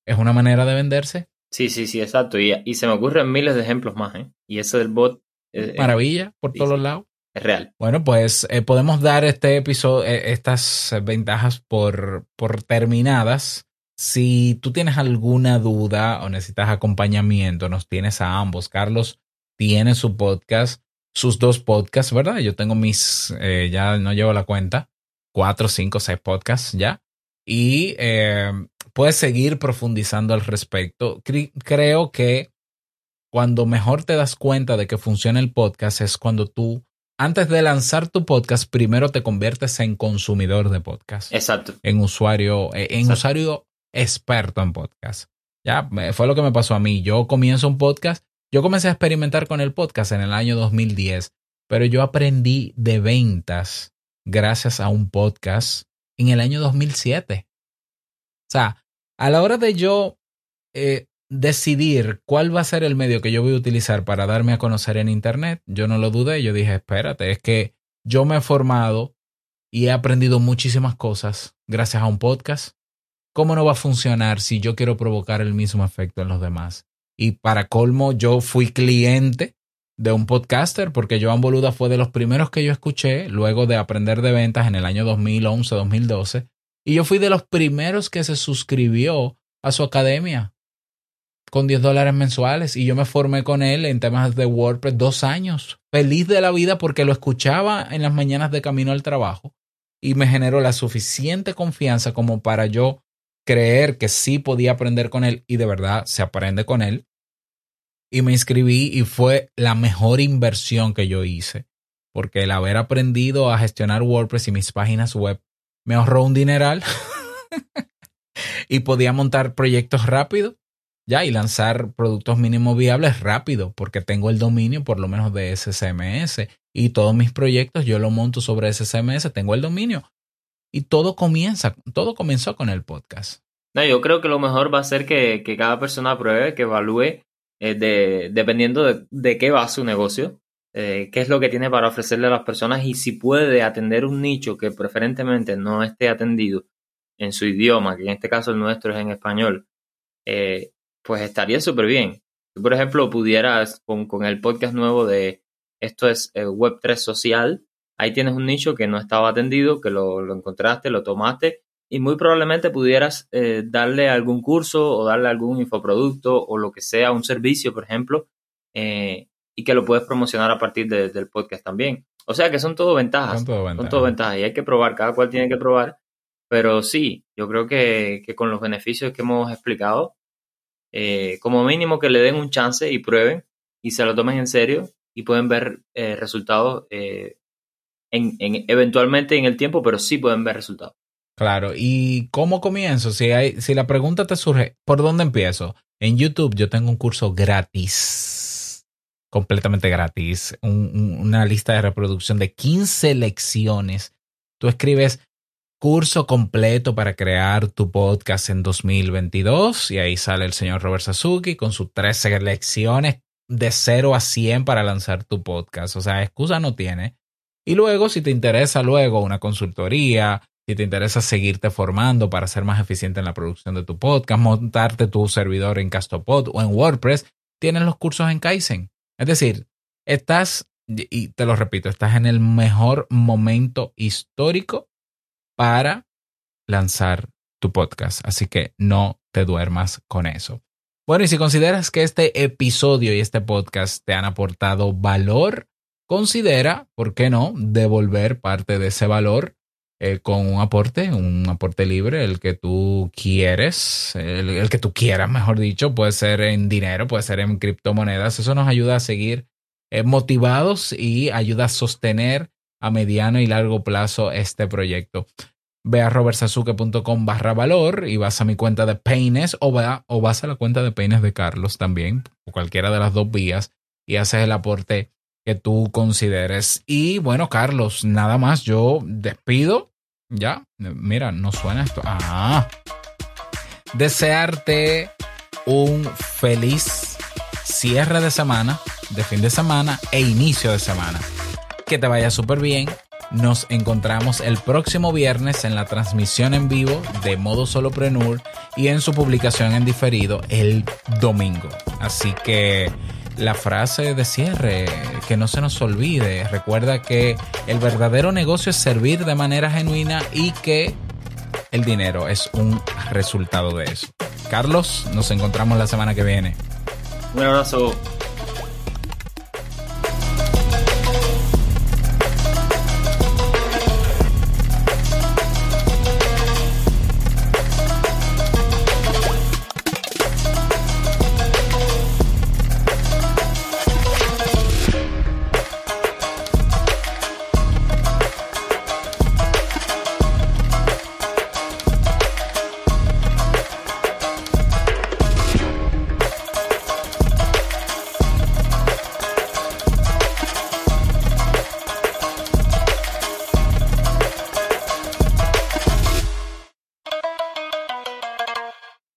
es 0.05 0.17
una 0.17 0.33
manera 0.33 0.65
de 0.65 0.73
venderse. 0.73 1.29
Sí, 1.53 1.69
sí, 1.69 1.87
sí, 1.87 2.01
exacto. 2.01 2.37
Y, 2.37 2.53
y 2.65 2.73
se 2.73 2.85
me 2.85 2.91
ocurren 2.91 3.31
miles 3.31 3.55
de 3.55 3.61
ejemplos 3.61 3.95
más, 3.95 4.13
¿eh? 4.15 4.29
Y 4.45 4.59
eso 4.59 4.77
del 4.77 4.89
bot. 4.89 5.23
Eh, 5.53 5.73
Maravilla, 5.77 6.33
por 6.41 6.51
sí, 6.51 6.57
todos 6.57 6.71
sí. 6.71 6.73
los 6.73 6.83
lados. 6.83 7.05
Es 7.33 7.41
real. 7.41 7.73
Bueno, 7.79 8.03
pues 8.03 8.45
eh, 8.49 8.61
podemos 8.61 8.99
dar 8.99 9.23
este 9.23 9.55
episodio, 9.55 10.03
eh, 10.03 10.33
estas 10.33 10.93
ventajas 11.03 11.61
por, 11.61 12.27
por 12.35 12.61
terminadas. 12.63 13.67
Si 13.97 14.59
tú 14.61 14.73
tienes 14.73 14.97
alguna 14.97 15.59
duda 15.59 16.25
o 16.25 16.29
necesitas 16.29 16.67
acompañamiento, 16.67 17.69
nos 17.69 17.87
tienes 17.87 18.19
a 18.19 18.37
ambos. 18.37 18.67
Carlos 18.67 19.21
tiene 19.57 19.95
su 19.95 20.17
podcast, 20.17 20.83
sus 21.15 21.39
dos 21.39 21.59
podcasts, 21.59 22.11
¿verdad? 22.13 22.39
Yo 22.39 22.53
tengo 22.53 22.75
mis, 22.75 23.33
eh, 23.39 23.69
ya 23.71 23.97
no 23.97 24.11
llevo 24.11 24.33
la 24.33 24.43
cuenta, 24.43 24.89
cuatro, 25.31 25.69
cinco, 25.69 26.01
seis 26.01 26.19
podcasts 26.19 26.73
ya. 26.73 26.99
Y 27.45 27.95
eh, 27.97 28.51
puedes 28.93 29.15
seguir 29.15 29.59
profundizando 29.59 30.33
al 30.33 30.41
respecto. 30.41 31.21
Cre 31.23 31.51
creo 31.63 32.11
que 32.11 32.51
cuando 33.31 33.65
mejor 33.65 34.03
te 34.03 34.15
das 34.15 34.35
cuenta 34.35 34.77
de 34.77 34.87
que 34.87 34.97
funciona 34.97 35.39
el 35.39 35.51
podcast 35.51 36.01
es 36.01 36.17
cuando 36.17 36.47
tú 36.47 36.83
antes 37.19 37.47
de 37.47 37.61
lanzar 37.61 38.07
tu 38.07 38.25
podcast, 38.25 38.69
primero 38.69 39.09
te 39.09 39.23
conviertes 39.23 39.79
en 39.79 39.95
consumidor 39.95 40.69
de 40.69 40.81
podcast. 40.81 41.33
Exacto. 41.33 41.73
En 41.83 41.99
usuario, 41.99 42.73
en 42.73 42.83
Exacto. 42.83 43.13
usuario 43.13 43.67
experto 43.93 44.61
en 44.61 44.73
podcast. 44.73 45.29
Ya, 45.65 45.89
fue 46.13 46.27
lo 46.27 46.35
que 46.35 46.41
me 46.41 46.51
pasó 46.51 46.75
a 46.75 46.79
mí. 46.79 47.01
Yo 47.03 47.27
comienzo 47.27 47.67
un 47.67 47.77
podcast. 47.77 48.25
Yo 48.51 48.61
comencé 48.61 48.87
a 48.87 48.91
experimentar 48.91 49.47
con 49.47 49.61
el 49.61 49.73
podcast 49.73 50.11
en 50.11 50.21
el 50.21 50.33
año 50.33 50.55
2010, 50.55 51.31
pero 51.69 51.85
yo 51.85 52.01
aprendí 52.01 52.73
de 52.75 52.99
ventas 52.99 53.93
gracias 54.27 54.79
a 54.79 54.89
un 54.89 55.09
podcast 55.09 55.83
en 56.17 56.29
el 56.29 56.39
año 56.39 56.59
2007. 56.59 57.47
O 57.47 58.51
sea, 58.51 58.85
a 59.17 59.29
la 59.29 59.41
hora 59.41 59.57
de 59.57 59.73
yo 59.73 60.19
eh, 60.73 61.07
decidir 61.29 62.21
cuál 62.25 62.55
va 62.55 62.61
a 62.61 62.65
ser 62.65 62.83
el 62.83 62.95
medio 62.95 63.21
que 63.21 63.31
yo 63.31 63.41
voy 63.41 63.53
a 63.53 63.57
utilizar 63.57 64.05
para 64.05 64.25
darme 64.25 64.53
a 64.53 64.57
conocer 64.57 64.97
en 64.97 65.09
Internet, 65.09 65.63
yo 65.65 65.87
no 65.87 65.97
lo 65.97 66.11
dudé, 66.11 66.43
yo 66.43 66.53
dije, 66.53 66.75
espérate, 66.75 67.31
es 67.31 67.39
que 67.39 67.75
yo 68.05 68.25
me 68.25 68.37
he 68.37 68.41
formado 68.41 69.15
y 69.71 69.87
he 69.87 69.91
aprendido 69.91 70.39
muchísimas 70.39 70.95
cosas 70.95 71.55
gracias 71.67 72.03
a 72.03 72.07
un 72.07 72.19
podcast. 72.19 72.77
¿Cómo 73.33 73.55
no 73.55 73.65
va 73.65 73.71
a 73.71 73.75
funcionar 73.75 74.39
si 74.39 74.59
yo 74.59 74.75
quiero 74.75 74.95
provocar 74.95 75.41
el 75.41 75.55
mismo 75.55 75.83
efecto 75.83 76.21
en 76.21 76.27
los 76.27 76.39
demás? 76.39 76.85
Y 77.17 77.31
para 77.31 77.67
colmo, 77.67 78.11
yo 78.11 78.41
fui 78.41 78.71
cliente 78.71 79.55
de 79.97 80.11
un 80.11 80.25
podcaster 80.25 80.91
porque 80.91 81.21
Joan 81.21 81.41
Boluda 81.41 81.71
fue 81.71 81.89
de 81.89 81.97
los 81.97 82.09
primeros 82.09 82.49
que 82.49 82.63
yo 82.63 82.71
escuché 82.71 83.29
luego 83.29 83.65
de 83.65 83.75
aprender 83.75 84.21
de 84.21 84.31
ventas 84.31 84.67
en 84.67 84.75
el 84.75 84.85
año 84.85 85.05
2011-2012. 85.05 86.49
Y 86.85 86.95
yo 86.95 87.03
fui 87.05 87.17
de 87.17 87.29
los 87.29 87.43
primeros 87.43 88.09
que 88.09 88.23
se 88.23 88.35
suscribió 88.35 89.37
a 89.63 89.71
su 89.71 89.83
academia 89.83 90.53
con 91.49 91.67
10 91.67 91.81
dólares 91.81 92.13
mensuales 92.13 92.75
y 92.75 92.85
yo 92.85 92.95
me 92.95 93.05
formé 93.05 93.43
con 93.43 93.61
él 93.61 93.85
en 93.85 93.99
temas 93.99 94.35
de 94.35 94.45
WordPress 94.45 94.97
dos 94.97 95.23
años. 95.23 95.79
Feliz 95.91 96.27
de 96.27 96.41
la 96.41 96.51
vida 96.51 96.79
porque 96.79 97.05
lo 97.05 97.11
escuchaba 97.11 97.87
en 97.91 98.01
las 98.01 98.11
mañanas 98.11 98.51
de 98.51 98.61
camino 98.61 98.91
al 98.91 99.03
trabajo 99.03 99.53
y 100.01 100.15
me 100.15 100.27
generó 100.27 100.59
la 100.61 100.73
suficiente 100.73 101.53
confianza 101.53 102.13
como 102.13 102.41
para 102.41 102.65
yo 102.65 103.03
creer 103.45 103.97
que 103.97 104.09
sí 104.09 104.39
podía 104.39 104.71
aprender 104.71 105.09
con 105.09 105.23
él 105.23 105.43
y 105.47 105.57
de 105.57 105.65
verdad 105.65 106.05
se 106.05 106.23
aprende 106.23 106.65
con 106.65 106.81
él. 106.81 107.05
Y 108.13 108.21
me 108.21 108.31
inscribí 108.31 108.91
y 108.93 109.05
fue 109.05 109.49
la 109.55 109.73
mejor 109.73 110.21
inversión 110.21 110.93
que 110.93 111.07
yo 111.07 111.23
hice 111.23 111.65
porque 112.13 112.43
el 112.43 112.51
haber 112.51 112.77
aprendido 112.77 113.51
a 113.51 113.57
gestionar 113.57 114.03
WordPress 114.03 114.47
y 114.47 114.51
mis 114.51 114.71
páginas 114.71 115.15
web 115.15 115.41
me 115.83 115.95
ahorró 115.95 116.23
un 116.23 116.33
dineral 116.33 116.83
y 118.69 118.81
podía 118.81 119.11
montar 119.13 119.55
proyectos 119.55 120.05
rápido 120.05 120.55
ya 121.09 121.25
y 121.25 121.31
lanzar 121.31 121.91
productos 121.93 122.37
mínimos 122.37 122.77
viables 122.77 123.19
rápido 123.19 123.73
porque 123.73 124.01
tengo 124.01 124.29
el 124.29 124.37
dominio 124.37 124.83
por 124.83 124.99
lo 124.99 125.07
menos 125.07 125.33
de 125.33 125.51
ese 125.51 125.71
CMS 125.71 126.47
y 126.71 126.89
todos 126.89 127.15
mis 127.15 127.33
proyectos 127.33 127.85
yo 127.85 127.97
lo 127.99 128.11
monto 128.11 128.41
sobre 128.41 128.69
ese 128.69 128.85
CMS, 128.85 129.33
tengo 129.33 129.55
el 129.55 129.61
dominio 129.61 130.03
y 130.71 130.81
todo 130.81 131.15
comienza, 131.15 131.75
todo 131.93 132.15
comenzó 132.15 132.55
con 132.55 132.69
el 132.69 132.83
podcast. 132.83 133.43
No, 133.75 133.83
yo 133.83 134.01
creo 134.01 134.21
que 134.21 134.27
lo 134.27 134.39
mejor 134.39 134.73
va 134.73 134.79
a 134.79 134.83
ser 134.83 135.05
que, 135.05 135.43
que 135.43 135.57
cada 135.57 135.79
persona 135.79 136.17
pruebe, 136.17 136.53
que 136.53 136.61
evalúe 136.63 137.23
eh, 137.63 137.75
de, 137.75 138.29
dependiendo 138.33 138.83
de, 138.83 139.07
de, 139.09 139.37
qué 139.37 139.49
va 139.49 139.65
su 139.69 139.85
negocio, 139.85 140.41
eh, 140.73 141.09
qué 141.13 141.21
es 141.21 141.29
lo 141.29 141.39
que 141.39 141.47
tiene 141.47 141.69
para 141.69 141.87
ofrecerle 141.87 142.27
a 142.27 142.31
las 142.31 142.43
personas 142.43 142.83
y 142.83 142.93
si 142.93 143.13
puede 143.13 143.61
atender 143.61 144.03
un 144.03 144.21
nicho 144.21 144.57
que 144.57 144.69
preferentemente 144.71 145.55
no 145.55 145.81
esté 145.81 146.09
atendido 146.09 146.65
en 147.17 147.31
su 147.31 147.45
idioma, 147.45 147.95
que 147.95 148.03
en 148.03 148.09
este 148.09 148.27
caso 148.27 148.51
el 148.51 148.59
nuestro 148.59 148.91
es 148.93 148.99
en 148.99 149.11
español, 149.11 149.65
eh, 150.25 150.71
pues 151.03 151.21
estaría 151.21 151.61
súper 151.61 151.85
bien. 151.85 152.21
Tú, 152.53 152.61
por 152.61 152.73
ejemplo, 152.73 153.09
pudieras 153.09 153.81
con, 153.85 154.07
con, 154.07 154.25
el 154.25 154.41
podcast 154.41 154.73
nuevo 154.73 155.05
de 155.05 155.41
esto 155.81 156.09
es 156.09 156.31
eh, 156.33 156.45
Web3 156.45 156.95
social, 156.97 157.65
ahí 157.97 158.11
tienes 158.11 158.33
un 158.33 158.45
nicho 158.45 158.75
que 158.75 158.87
no 158.87 158.97
estaba 158.97 159.29
atendido, 159.29 159.79
que 159.79 159.89
lo, 159.89 160.19
lo 160.19 160.35
encontraste, 160.35 160.89
lo 160.89 161.01
tomaste 161.03 161.63
y 161.93 161.99
muy 161.99 162.15
probablemente 162.15 162.71
pudieras 162.71 163.29
eh, 163.31 163.61
darle 163.63 164.09
algún 164.09 164.41
curso 164.41 164.97
o 164.97 165.05
darle 165.05 165.29
algún 165.29 165.59
infoproducto 165.59 166.43
o 166.43 166.57
lo 166.57 166.71
que 166.71 166.81
sea, 166.81 167.11
un 167.11 167.23
servicio, 167.23 167.71
por 167.71 167.83
ejemplo, 167.83 168.27
eh, 168.73 169.27
y 169.55 169.63
que 169.63 169.75
lo 169.75 169.85
puedes 169.85 170.03
promocionar 170.03 170.49
a 170.49 170.57
partir 170.57 170.87
de, 170.87 171.09
del 171.09 171.29
podcast 171.29 171.63
también. 171.63 172.07
O 172.25 172.33
sea 172.33 172.49
que 172.49 172.57
son 172.57 172.73
todo 172.73 172.95
ventajas. 172.95 173.41
Son 173.41 173.45
todo 173.45 173.63
ventajas. 173.65 173.83
Son 173.83 173.89
todo 173.91 174.01
ventajas 174.05 174.37
y 174.39 174.43
hay 174.43 174.53
que 174.53 174.63
probar, 174.63 174.95
cada 174.95 175.13
cual 175.13 175.29
tiene 175.29 175.47
que 175.47 175.57
probar. 175.57 175.99
Pero 176.47 176.81
sí, 176.81 177.25
yo 177.37 177.47
creo 177.47 177.67
que, 177.67 178.23
que 178.25 178.33
con 178.33 178.49
los 178.49 178.59
beneficios 178.59 179.13
que 179.13 179.21
hemos 179.21 179.51
explicado, 179.51 180.15
eh, 180.91 181.37
como 181.41 181.63
mínimo 181.63 181.99
que 181.99 182.09
le 182.09 182.21
den 182.21 182.33
un 182.33 182.49
chance 182.49 182.91
y 182.91 182.97
prueben 182.97 183.45
y 183.83 183.91
se 183.91 184.03
lo 184.03 184.15
tomen 184.15 184.39
en 184.39 184.47
serio 184.47 184.89
y 185.13 185.21
pueden 185.21 185.47
ver 185.47 185.83
eh, 185.93 186.15
resultados 186.15 186.87
eh, 186.89 187.37
en, 188.11 188.35
en, 188.39 188.65
eventualmente 188.67 189.37
en 189.37 189.45
el 189.45 189.57
tiempo, 189.57 189.83
pero 189.83 189.99
sí 189.99 190.17
pueden 190.17 190.43
ver 190.43 190.55
resultados. 190.55 190.95
Claro, 191.37 191.71
¿y 191.75 192.29
cómo 192.29 192.61
comienzo? 192.61 193.11
Si, 193.11 193.31
hay, 193.31 193.59
si 193.61 193.73
la 193.73 193.87
pregunta 193.87 194.27
te 194.27 194.35
surge, 194.35 194.77
¿por 194.85 195.01
dónde 195.01 195.23
empiezo? 195.23 195.75
En 195.99 196.17
YouTube 196.17 196.55
yo 196.55 196.69
tengo 196.69 196.89
un 196.89 196.97
curso 196.97 197.33
gratis 197.33 198.43
completamente 199.33 199.89
gratis, 199.89 200.55
una 200.61 201.43
lista 201.45 201.73
de 201.73 201.81
reproducción 201.81 202.37
de 202.37 202.53
15 202.53 203.15
lecciones. 203.15 204.13
Tú 204.61 204.67
escribes 204.67 205.21
curso 205.81 206.27
completo 206.27 206.93
para 206.93 207.15
crear 207.15 207.67
tu 207.67 207.89
podcast 207.89 208.51
en 208.51 208.61
2022 208.61 209.89
y 209.89 209.97
ahí 209.97 210.17
sale 210.17 210.45
el 210.45 210.53
señor 210.53 210.83
Robert 210.83 211.01
Sasuki 211.01 211.55
con 211.55 211.71
sus 211.71 211.91
13 211.91 212.41
lecciones 212.41 213.21
de 213.49 213.71
0 213.71 214.13
a 214.13 214.19
100 214.19 214.65
para 214.65 214.83
lanzar 214.83 215.23
tu 215.23 215.41
podcast. 215.41 215.95
O 215.95 216.01
sea, 216.01 216.21
excusa 216.21 216.59
no 216.59 216.75
tiene. 216.75 217.17
Y 217.65 217.73
luego, 217.73 218.09
si 218.09 218.21
te 218.21 218.29
interesa 218.29 218.83
luego 218.83 219.19
una 219.19 219.39
consultoría, 219.39 220.43
si 220.67 220.75
te 220.75 220.83
interesa 220.83 221.21
seguirte 221.21 221.69
formando 221.69 222.29
para 222.29 222.47
ser 222.47 222.63
más 222.63 222.79
eficiente 222.79 223.19
en 223.19 223.25
la 223.25 223.33
producción 223.33 223.75
de 223.75 223.83
tu 223.83 223.99
podcast, 223.99 224.41
montarte 224.41 225.07
tu 225.07 225.27
servidor 225.27 225.79
en 225.79 225.89
Castopod 225.89 226.49
o 226.53 226.61
en 226.61 226.67
WordPress, 226.67 227.25
tienes 227.59 227.83
los 227.83 227.97
cursos 227.97 228.31
en 228.31 228.39
Kaizen. 228.39 228.89
Es 229.19 229.27
decir, 229.27 229.67
estás, 230.07 230.69
y 230.87 231.29
te 231.29 231.45
lo 231.45 231.55
repito, 231.55 231.89
estás 231.89 232.15
en 232.15 232.25
el 232.25 232.39
mejor 232.39 233.07
momento 233.09 233.93
histórico 233.95 234.87
para 235.57 236.07
lanzar 236.67 237.29
tu 237.61 237.71
podcast. 237.71 238.21
Así 238.25 238.47
que 238.47 238.73
no 238.77 239.19
te 239.33 239.45
duermas 239.45 240.01
con 240.07 240.27
eso. 240.27 240.61
Bueno, 241.05 241.25
y 241.25 241.27
si 241.27 241.37
consideras 241.37 241.91
que 241.91 242.03
este 242.03 242.43
episodio 242.43 243.13
y 243.13 243.19
este 243.19 243.41
podcast 243.41 244.03
te 244.05 244.13
han 244.13 244.23
aportado 244.23 244.93
valor, 244.93 245.67
considera, 246.07 246.87
¿por 246.95 247.13
qué 247.13 247.29
no?, 247.29 247.53
devolver 247.57 248.39
parte 248.39 248.79
de 248.79 248.87
ese 248.87 249.07
valor 249.07 249.57
eh, 250.05 250.19
con 250.19 250.45
un 250.53 250.59
aporte, 250.59 251.13
un 251.13 251.47
aporte 251.47 251.85
libre, 251.85 252.25
el 252.25 252.41
que 252.41 252.53
tú 252.53 253.09
quieres, 253.15 254.13
el, 254.17 254.69
que 254.69 254.77
tú 254.77 254.91
quieras, 254.91 255.29
mejor 255.29 255.57
dicho, 255.57 255.95
puede 255.95 256.11
ser 256.11 256.41
en 256.41 256.67
dinero, 256.67 257.07
puede 257.07 257.23
ser 257.23 257.39
en 257.39 257.57
criptomonedas. 257.57 258.37
Eso 258.37 258.53
nos 258.53 258.67
ayuda 258.67 258.97
a 258.97 258.99
seguir 258.99 259.47
eh, 259.91 260.03
motivados 260.03 260.91
y 260.91 261.29
ayuda 261.29 261.65
a 261.65 261.69
sostener 261.69 262.51
a 262.81 262.91
mediano 262.91 263.39
y 263.39 263.47
largo 263.47 263.85
plazo 263.85 264.33
este 264.33 264.67
proyecto. 264.67 265.25
Ve 265.85 266.01
a 266.01 266.09
robertsazuke.com 266.09 267.25
barra 267.25 267.53
valor 267.53 268.03
y 268.05 268.17
vas 268.17 268.41
a 268.41 268.43
mi 268.43 268.57
cuenta 268.57 268.85
de 268.85 268.95
Peines 268.95 269.55
o, 269.61 269.73
o 270.07 270.19
vas 270.19 270.43
a 270.43 270.47
la 270.47 270.55
cuenta 270.55 270.83
de 270.83 270.91
Peines 270.91 271.21
de 271.21 271.31
Carlos 271.31 271.77
también, 271.77 272.23
o 272.45 272.51
cualquiera 272.51 272.91
de 272.91 272.99
las 272.99 273.13
dos 273.13 273.31
vías, 273.31 273.71
y 274.05 274.17
haces 274.17 274.43
el 274.43 274.51
aporte 274.51 275.13
que 275.45 275.55
tú 275.55 275.91
consideres. 275.93 276.83
Y 276.87 277.19
bueno, 277.19 277.47
Carlos, 277.47 278.03
nada 278.03 278.37
más, 278.37 278.63
yo 278.63 278.99
despido 279.05 279.92
ya, 280.33 280.63
mira, 280.77 281.31
no 281.31 281.51
suena 281.51 281.83
esto. 281.83 282.01
Ah. 282.03 282.67
Desearte 283.93 285.11
un 285.65 286.09
feliz 286.15 287.17
cierre 287.63 288.19
de 288.19 288.31
semana, 288.31 288.79
de 289.11 289.23
fin 289.23 289.41
de 289.41 289.49
semana 289.49 289.99
e 290.11 290.21
inicio 290.21 290.71
de 290.71 290.79
semana. 290.79 291.19
Que 291.85 291.99
te 291.99 292.07
vaya 292.07 292.31
súper 292.31 292.59
bien. 292.59 292.89
Nos 293.29 293.67
encontramos 293.69 294.41
el 294.41 294.57
próximo 294.57 295.13
viernes 295.13 295.65
en 295.65 295.75
la 295.75 295.85
transmisión 295.85 296.53
en 296.53 296.67
vivo 296.67 297.01
de 297.23 297.37
Modo 297.37 297.65
Soloprenur 297.65 298.41
y 298.75 298.87
en 298.87 299.01
su 299.01 299.13
publicación 299.13 299.73
en 299.73 299.85
diferido 299.85 300.41
el 300.49 300.83
domingo. 301.19 301.69
Así 301.99 302.33
que 302.43 302.91
la 303.37 303.53
frase 303.53 304.13
de 304.13 304.25
cierre, 304.25 304.85
que 305.27 305.37
no 305.37 305.47
se 305.47 305.61
nos 305.61 305.81
olvide. 305.81 306.43
Recuerda 306.45 307.01
que 307.01 307.35
el 307.67 307.79
verdadero 307.79 308.31
negocio 308.31 308.69
es 308.69 308.75
servir 308.75 309.25
de 309.25 309.35
manera 309.35 309.69
genuina 309.69 310.21
y 310.31 310.51
que 310.51 310.93
el 311.71 311.83
dinero 311.83 312.27
es 312.27 312.49
un 312.53 312.81
resultado 313.11 313.75
de 313.75 313.85
eso. 313.85 314.07
Carlos, 314.49 315.07
nos 315.13 315.31
encontramos 315.31 315.77
la 315.77 315.87
semana 315.87 316.13
que 316.13 316.23
viene. 316.23 316.55
Un 317.33 317.43
abrazo. 317.43 317.95